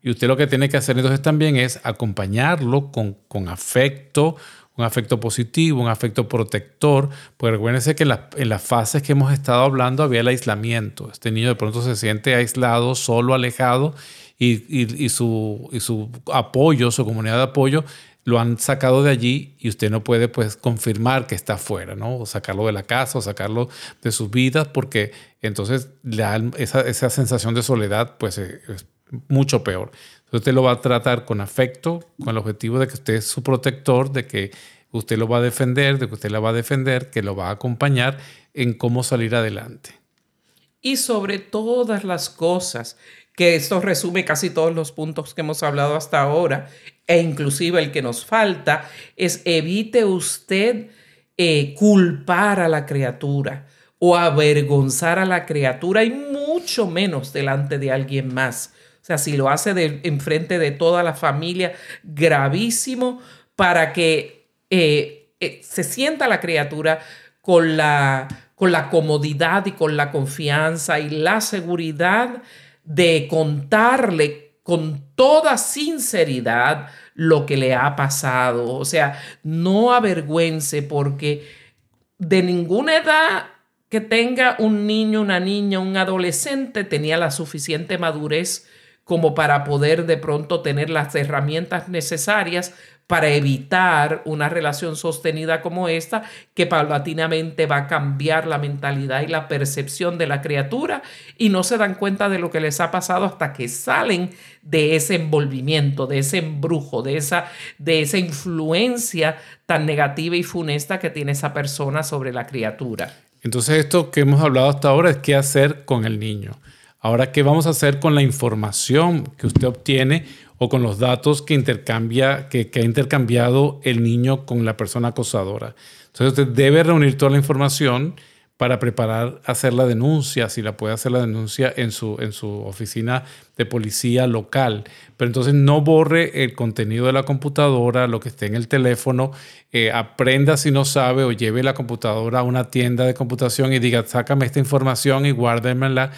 [0.03, 4.35] Y usted lo que tiene que hacer entonces también es acompañarlo con, con afecto,
[4.77, 9.63] un afecto positivo, un afecto protector, pues recuérdense que en, las fases que hemos estado
[9.63, 11.11] hablando había el aislamiento.
[11.13, 13.95] Este niño de pronto se siente aislado, solo, alejado,
[14.39, 17.85] y, su, y su apoyo, su comunidad de apoyo,
[18.25, 22.19] lo han sacado de allí y usted no puede pues confirmar que está afuera, ¿no?
[22.19, 23.69] O sacarlo de la casa o sacarlo
[24.03, 25.13] de sus vidas porque
[25.43, 25.89] entonces
[26.57, 28.87] esa, esa sensación de soledad pues es
[29.29, 29.91] mucho peor.
[30.33, 33.43] Usted lo va a tratar con afecto, con el objetivo de que usted es su
[33.43, 34.53] protector, de que
[34.93, 37.49] usted lo va a defender, de que usted la va a defender, que lo va
[37.49, 38.19] a acompañar
[38.55, 39.91] en cómo salir adelante.
[40.81, 42.97] Y sobre todas las cosas,
[43.35, 46.69] que esto resume casi todos los puntos que hemos hablado hasta ahora,
[47.07, 50.91] e inclusive el que nos falta, es evite usted
[51.37, 53.67] eh, culpar a la criatura
[53.99, 58.73] o avergonzar a la criatura y mucho menos delante de alguien más.
[59.19, 63.21] Si lo hace de, en frente de toda la familia, gravísimo
[63.57, 67.01] para que eh, eh, se sienta la criatura
[67.41, 72.43] con la, con la comodidad y con la confianza y la seguridad
[72.85, 78.75] de contarle con toda sinceridad lo que le ha pasado.
[78.75, 81.49] O sea, no avergüence porque
[82.19, 83.47] de ninguna edad
[83.89, 88.69] que tenga un niño, una niña, un adolescente tenía la suficiente madurez
[89.11, 92.75] como para poder de pronto tener las herramientas necesarias
[93.09, 96.23] para evitar una relación sostenida como esta,
[96.55, 101.03] que paulatinamente va a cambiar la mentalidad y la percepción de la criatura
[101.37, 104.31] y no se dan cuenta de lo que les ha pasado hasta que salen
[104.63, 107.47] de ese envolvimiento, de ese embrujo, de esa,
[107.79, 113.13] de esa influencia tan negativa y funesta que tiene esa persona sobre la criatura.
[113.43, 116.53] Entonces esto que hemos hablado hasta ahora es qué hacer con el niño.
[117.01, 120.27] Ahora, ¿qué vamos a hacer con la información que usted obtiene
[120.59, 125.75] o con los datos que, intercambia, que, ha intercambiado el niño con la persona acosadora?
[126.09, 128.17] Entonces, usted debe reunir toda la información
[128.59, 132.47] para preparar hacer la denuncia, si la puede hacer la denuncia en su, en su
[132.67, 133.25] oficina
[133.57, 134.85] de policía local.
[135.17, 139.31] Pero entonces no borre el contenido de la computadora, lo que esté en el teléfono,
[139.73, 143.79] eh, aprenda si no sabe o lleve la computadora a una tienda de computación y
[143.79, 146.11] diga, sácame esta información y guárdemela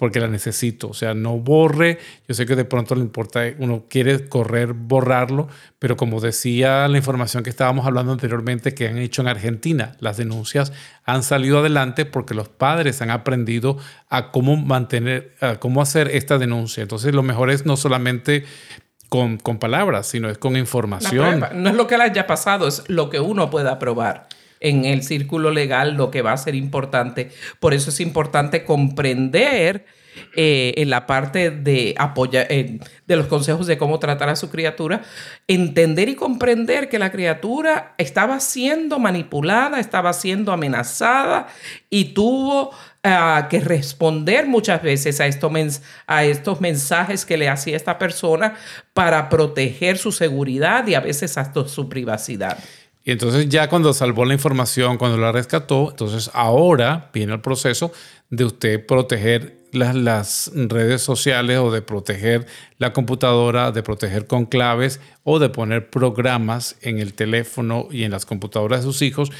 [0.00, 0.88] porque la necesito.
[0.88, 1.98] O sea, no borre.
[2.26, 5.46] Yo sé que de pronto le importa, uno quiere correr, borrarlo,
[5.78, 10.16] pero como decía la información que estábamos hablando anteriormente que han hecho en Argentina, las
[10.16, 10.72] denuncias
[11.04, 13.76] han salido adelante porque los padres han aprendido
[14.08, 16.80] a cómo mantener, a cómo hacer esta denuncia.
[16.80, 18.46] Entonces, lo mejor es no solamente
[19.10, 21.44] con, con palabras, sino es con información.
[21.56, 24.28] No es lo que le haya pasado, es lo que uno pueda probar
[24.60, 27.30] en el círculo legal lo que va a ser importante.
[27.58, 29.86] Por eso es importante comprender
[30.34, 31.94] eh, en la parte de
[32.32, 35.02] eh, de los consejos de cómo tratar a su criatura,
[35.48, 41.48] entender y comprender que la criatura estaba siendo manipulada, estaba siendo amenazada
[41.88, 42.70] y tuvo
[43.02, 45.28] ah, que responder muchas veces a,
[46.06, 48.54] a estos mensajes que le hacía esta persona
[48.92, 52.58] para proteger su seguridad y a veces hasta su privacidad.
[53.04, 57.92] Y entonces ya cuando salvó la información, cuando la rescató, entonces ahora viene el proceso
[58.28, 62.46] de usted proteger las, las, redes sociales o de proteger
[62.78, 68.10] la computadora, de proteger con claves o de poner programas en el teléfono y en
[68.10, 69.30] las computadoras de sus hijos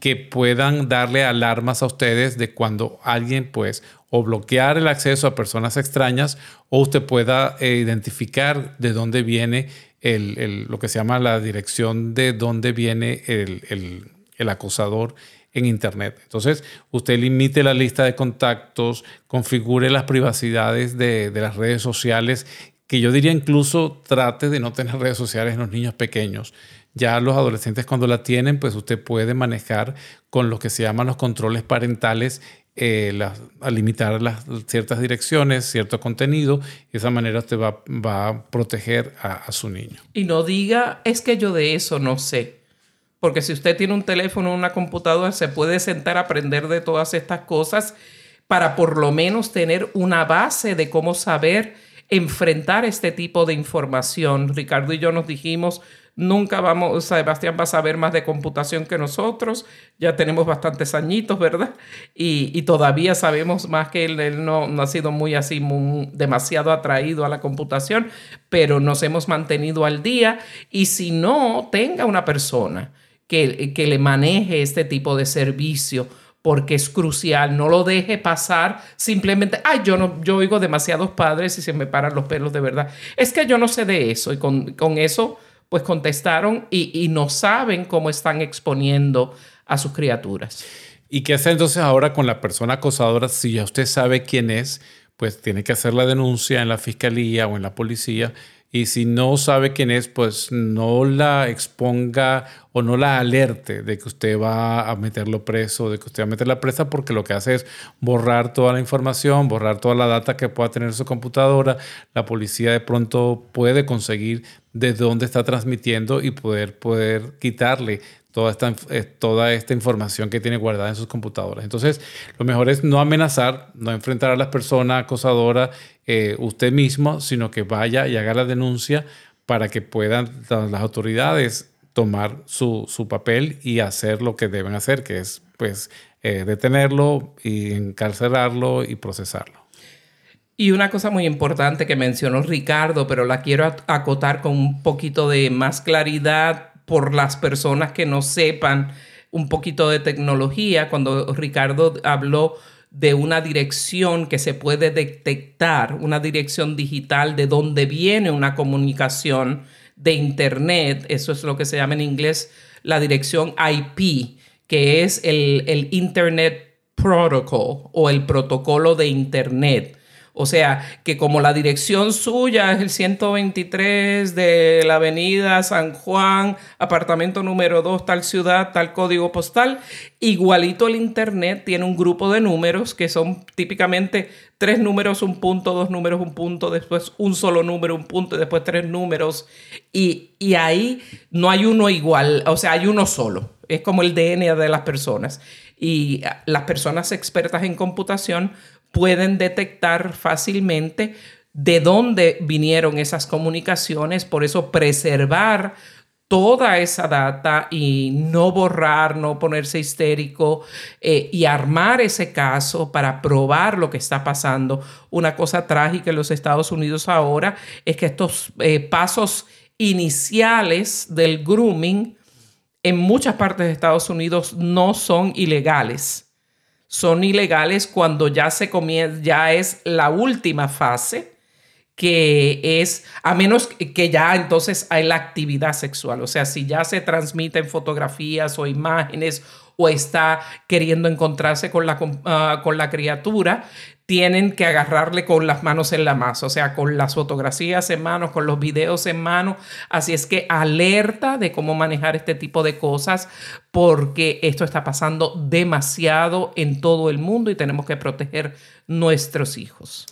[0.00, 5.34] que puedan darle alarmas a ustedes de cuando alguien pues o bloquear el acceso a
[5.34, 6.38] personas extrañas
[6.68, 9.68] o usted pueda eh, identificar de dónde viene
[10.02, 14.10] lo que se llama la dirección de dónde viene el,
[14.48, 15.14] acosador
[15.52, 16.20] en Internet.
[16.22, 22.46] Entonces, usted limite la lista de contactos, configure las privacidades de, de, las redes sociales,
[22.86, 26.52] que yo diría incluso trate de no tener redes sociales en los niños pequeños.
[26.92, 29.94] Ya los adolescentes cuando la tienen, pues usted puede manejar
[30.30, 32.42] con lo que se llaman los controles parentales
[32.76, 33.18] eh,
[33.60, 38.42] a limitar las ciertas direcciones, cierto contenido, y de esa manera usted va, va a
[38.50, 40.00] proteger a, su niño.
[40.12, 42.60] Y no diga, es que yo de eso no sé.
[43.18, 46.82] Porque si usted tiene un teléfono o una computadora, se puede sentar a aprender de
[46.82, 47.94] todas estas cosas
[48.46, 51.74] para por lo menos tener una base de cómo saber
[52.08, 54.54] enfrentar este tipo de información.
[54.54, 55.80] Ricardo y yo nos dijimos,
[56.18, 59.66] Nunca vamos, Sebastián va a saber más de computación que nosotros,
[59.98, 61.74] ya tenemos bastantes añitos, ¿verdad?
[62.14, 65.62] Y, todavía sabemos más que él, no, ha sido muy así,
[66.14, 68.08] demasiado atraído a la computación,
[68.48, 70.38] pero nos hemos mantenido al día
[70.70, 72.92] y si no, tenga una persona
[73.26, 76.08] que, que le maneje este tipo de servicio
[76.40, 81.58] porque es crucial, no lo deje pasar simplemente, ay, yo no, yo oigo demasiados padres
[81.58, 82.88] y se me paran los pelos de verdad.
[83.16, 85.38] Es que yo no sé de eso y con, con eso
[85.68, 90.64] pues contestaron y, no saben cómo están exponiendo a sus criaturas.
[91.08, 93.28] ¿Y qué hacer entonces ahora con la persona acosadora?
[93.28, 94.80] Si ya usted sabe quién es,
[95.16, 98.32] pues tiene que hacer la denuncia en la fiscalía o en la policía
[98.72, 103.96] y si no sabe quién es, pues no la exponga o no la alerte de
[103.96, 107.24] que usted va a meterlo preso, de que usted va a meterla presa, porque lo
[107.24, 107.66] que hace es
[108.00, 111.78] borrar toda la información, borrar toda la data que pueda tener su computadora.
[112.12, 114.42] La policía de pronto puede conseguir
[114.72, 118.02] de dónde está transmitiendo y poder, poder quitarle
[118.36, 121.64] toda esta, eh, toda esta información que tiene guardada en sus computadoras.
[121.64, 122.02] Entonces,
[122.36, 125.70] lo mejor es no amenazar, no enfrentar a las personas acosadoras
[126.06, 129.06] eh, usted mismo, sino que vaya y haga la denuncia
[129.46, 135.02] para que puedan las autoridades tomar su, su papel y hacer lo que deben hacer,
[135.02, 135.90] que es pues
[136.22, 139.64] eh, detenerlo y encarcelarlo y procesarlo.
[140.58, 145.26] Y una cosa muy importante que mencionó Ricardo, pero la quiero acotar con un poquito
[145.30, 148.92] de más claridad por las personas que no sepan
[149.30, 150.88] un poquito de tecnología.
[150.88, 152.54] Cuando Ricardo habló
[152.90, 159.64] de una dirección que se puede detectar, una dirección digital de dónde viene una comunicación
[159.96, 162.50] de Internet, eso es lo que se llama en inglés
[162.82, 169.95] la dirección IP, que es el, el Internet Protocol o el protocolo de Internet.
[170.38, 176.58] O sea, que como la dirección suya es el 123 de la avenida San Juan,
[176.78, 179.80] apartamento número 2, tal ciudad, tal código postal,
[180.20, 184.28] igualito el Internet tiene un grupo de números que son típicamente
[184.58, 188.38] tres números, un punto, dos números, un punto, después un solo número, un punto y
[188.38, 189.46] después tres números.
[189.90, 193.56] Y, y ahí no hay uno igual, o sea, hay uno solo.
[193.68, 195.40] Es como el DNA de las personas
[195.78, 198.52] y las personas expertas en computación
[198.92, 201.14] pueden detectar fácilmente
[201.52, 205.74] de dónde vinieron esas comunicaciones, por eso preservar
[206.28, 210.62] toda esa data y no borrar, no ponerse histérico
[211.00, 214.82] eh, y armar ese caso para probar lo que está pasando.
[215.10, 219.46] Una cosa trágica en los Estados Unidos ahora es que estos eh, pasos
[219.78, 222.16] iniciales del grooming
[222.82, 226.25] en muchas partes de Estados Unidos no son ilegales.
[226.88, 231.36] Son ilegales cuando ya se comienza, ya es la última fase
[231.96, 236.84] que es, a menos que ya entonces hay la actividad sexual, o sea, si ya
[236.84, 239.42] se transmiten fotografías o imágenes
[239.76, 243.64] o está queriendo encontrarse con la, ah, con la criatura,
[244.06, 248.02] tienen que agarrarle con las manos en la masa, o sea, con las fotografías en
[248.02, 249.56] mano, con los videos en mano.
[249.90, 253.28] Así es que alerta de cómo manejar este tipo de cosas,
[253.72, 258.54] porque esto está pasando demasiado en todo el mundo y tenemos que proteger
[258.86, 260.06] nuestros hijos.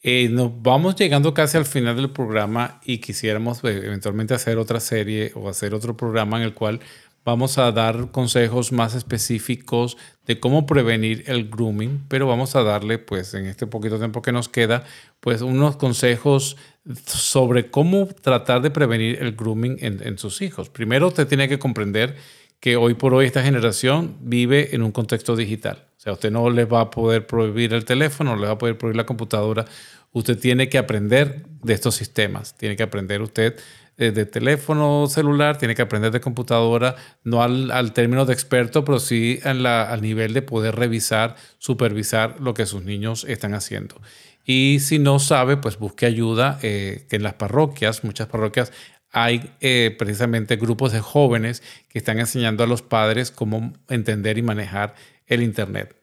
[0.00, 4.78] Eh, nos vamos llegando casi al final del programa y quisiéramos eh, eventualmente hacer otra
[4.78, 6.80] serie o hacer otro programa en el cual
[7.28, 12.96] vamos a dar consejos más específicos de cómo prevenir el grooming, pero vamos a darle,
[12.98, 14.84] pues en este poquito tiempo que nos queda,
[15.20, 16.56] pues unos consejos
[17.04, 20.70] sobre cómo tratar de prevenir el grooming en, sus hijos.
[20.70, 22.16] Primero, usted tiene que comprender
[22.60, 25.84] que hoy por hoy esta generación vive en un contexto digital.
[25.98, 28.58] O sea, usted no le va a poder prohibir el teléfono, no le va a
[28.58, 29.66] poder prohibir la computadora.
[30.12, 32.56] Usted tiene que aprender de estos sistemas.
[32.56, 33.58] Tiene que aprender usted
[33.98, 39.00] eh, de teléfono celular, tiene que aprender de computadora, no al, término de experto, pero
[39.00, 44.00] sí al nivel de poder revisar, supervisar lo que sus niños están haciendo.
[44.44, 48.72] Y si no sabe, pues busque ayuda, eh, que en las parroquias, muchas parroquias
[49.10, 54.42] hay eh, precisamente grupos de jóvenes que están enseñando a los padres cómo entender y
[54.42, 54.94] manejar
[55.26, 55.94] el Internet.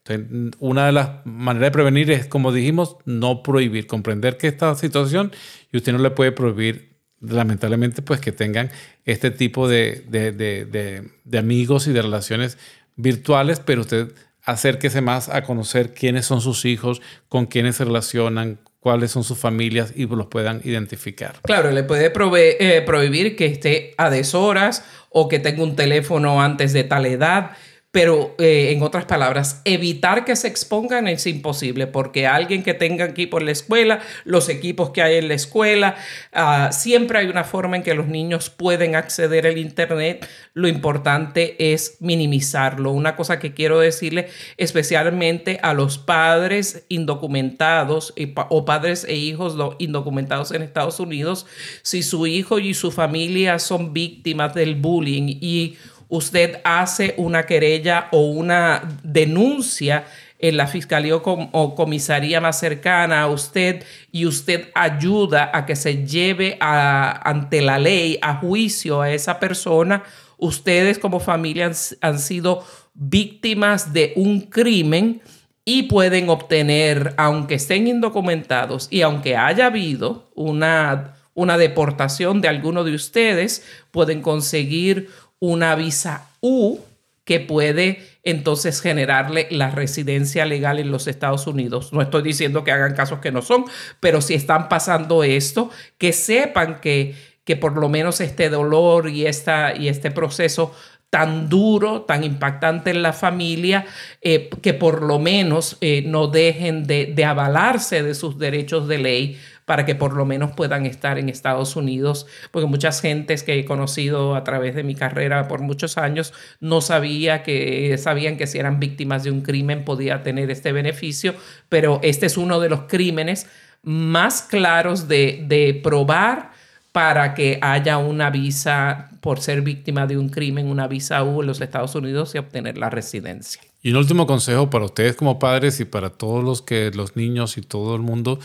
[0.59, 5.31] Una de las maneras de prevenir es, como dijimos, no prohibir, comprender que esta situación
[5.71, 6.94] y usted no le puede prohibir,
[7.27, 8.71] lamentablemente, pues que tengan
[9.05, 12.57] este tipo de, de amigos y de relaciones
[12.95, 14.11] virtuales, pero usted
[14.43, 19.39] acérquese más a conocer quiénes son sus hijos, con quiénes se relacionan, cuáles son sus
[19.39, 21.37] familias y los puedan identificar.
[21.41, 22.13] Claro, le puede
[22.59, 27.57] eh, prohibir que esté a deshoras o que tenga un teléfono antes de tal edad
[27.95, 33.05] pero eh, en otras palabras, evitar que se expongan es imposible porque alguien que tenga
[33.05, 35.95] equipo en la escuela, los equipos que hay en la escuela,
[36.33, 40.27] ah, siempre hay una forma en que los niños pueden acceder al Internet.
[40.53, 42.91] Lo importante es minimizarlo.
[42.91, 44.27] Una cosa que quiero decirle
[44.57, 48.13] especialmente a los padres indocumentados
[48.49, 51.45] o padres e hijos indocumentados en Estados Unidos,
[51.81, 55.77] si su hijo y su familia son víctimas del bullying y
[56.15, 60.05] usted hace una querella o una denuncia
[60.39, 66.05] en la fiscalía o, comisaría más cercana a usted y usted ayuda a que se
[66.05, 70.03] lleve ante la ley a juicio a esa persona,
[70.37, 72.63] ustedes como familia han, sido
[72.93, 75.21] víctimas de un crimen
[75.63, 82.83] y pueden obtener, aunque estén indocumentados y aunque haya habido una, una deportación de alguno
[82.83, 85.09] de ustedes, pueden conseguir
[85.39, 86.79] una visa U
[87.25, 91.91] que puede entonces generarle la residencia legal en los Estados Unidos.
[91.91, 93.65] No estoy diciendo que hagan casos que no son,
[93.99, 99.25] pero si están pasando esto, que sepan que, que por lo menos este dolor y,
[99.25, 100.73] esta, y este proceso
[101.09, 103.85] tan duro, tan impactante en la familia,
[104.21, 108.97] eh, que por lo menos eh, no dejen de, de avalarse de sus derechos de
[108.97, 113.59] ley para que por lo menos puedan estar en Estados Unidos, porque muchas gentes que
[113.59, 118.47] he conocido a través de mi carrera por muchos años no sabía que sabían que
[118.47, 121.35] si eran víctimas de un crimen podía tener este beneficio,
[121.69, 123.47] pero este es uno de los crímenes
[123.81, 126.51] más claros de, de probar
[126.91, 131.47] para que haya una visa por ser víctima de un crimen, una visa U en
[131.47, 133.61] los Estados Unidos y obtener la residencia.
[133.81, 137.57] Y un último consejo para ustedes como padres y para todos los que los niños
[137.57, 138.39] y todo el mundo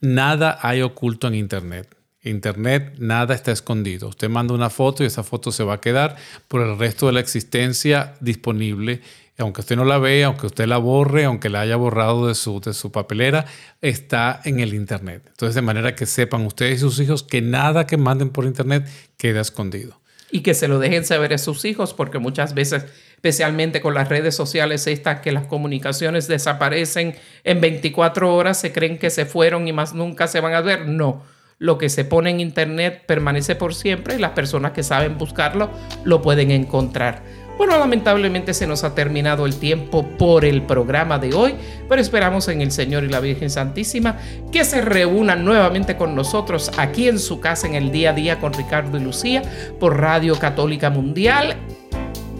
[0.00, 1.94] Nada hay oculto en Internet.
[2.22, 4.08] Internet, nada está escondido.
[4.08, 6.16] Usted manda una foto y esa foto se va a quedar
[6.46, 9.00] por el resto de la existencia disponible.
[9.38, 12.60] Aunque usted no la vea, aunque usted la borre, aunque la haya borrado de su,
[12.60, 13.46] de su papelera,
[13.80, 15.22] está en el Internet.
[15.28, 18.88] Entonces, de manera que sepan ustedes y sus hijos que nada que manden por Internet
[19.16, 20.00] queda escondido.
[20.30, 22.84] Y que se lo dejen saber a sus hijos, porque muchas veces
[23.18, 28.96] especialmente con las redes sociales estas que las comunicaciones desaparecen en 24 horas, se creen
[28.96, 30.86] que se fueron y más nunca se van a ver.
[30.86, 31.24] No,
[31.58, 35.70] lo que se pone en internet permanece por siempre y las personas que saben buscarlo
[36.04, 37.24] lo pueden encontrar.
[37.58, 41.56] Bueno, lamentablemente se nos ha terminado el tiempo por el programa de hoy,
[41.88, 44.16] pero esperamos en el Señor y la Virgen Santísima
[44.52, 48.38] que se reúnan nuevamente con nosotros aquí en su casa en el día a día
[48.38, 49.42] con Ricardo y Lucía
[49.80, 51.56] por Radio Católica Mundial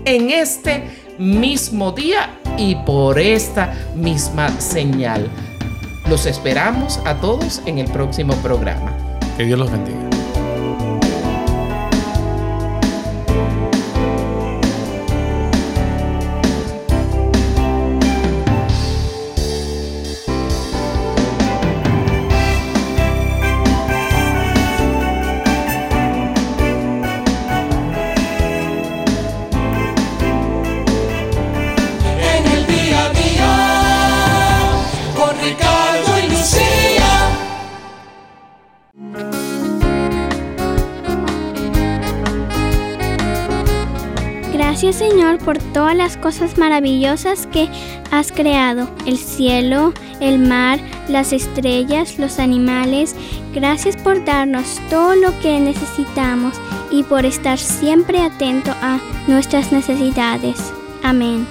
[0.04, 0.84] en este
[1.18, 5.28] mismo día y por esta misma señal.
[6.08, 8.96] Los esperamos a todos en el próximo programa.
[9.36, 10.17] Que Dios los bendiga.
[45.44, 47.68] Por todas las cosas maravillosas que
[48.10, 53.14] has creado, el cielo, el mar, las estrellas, los animales.
[53.54, 56.54] Gracias por darnos todo lo que necesitamos
[56.90, 60.72] y por estar siempre atento a nuestras necesidades.
[61.02, 61.46] Amén.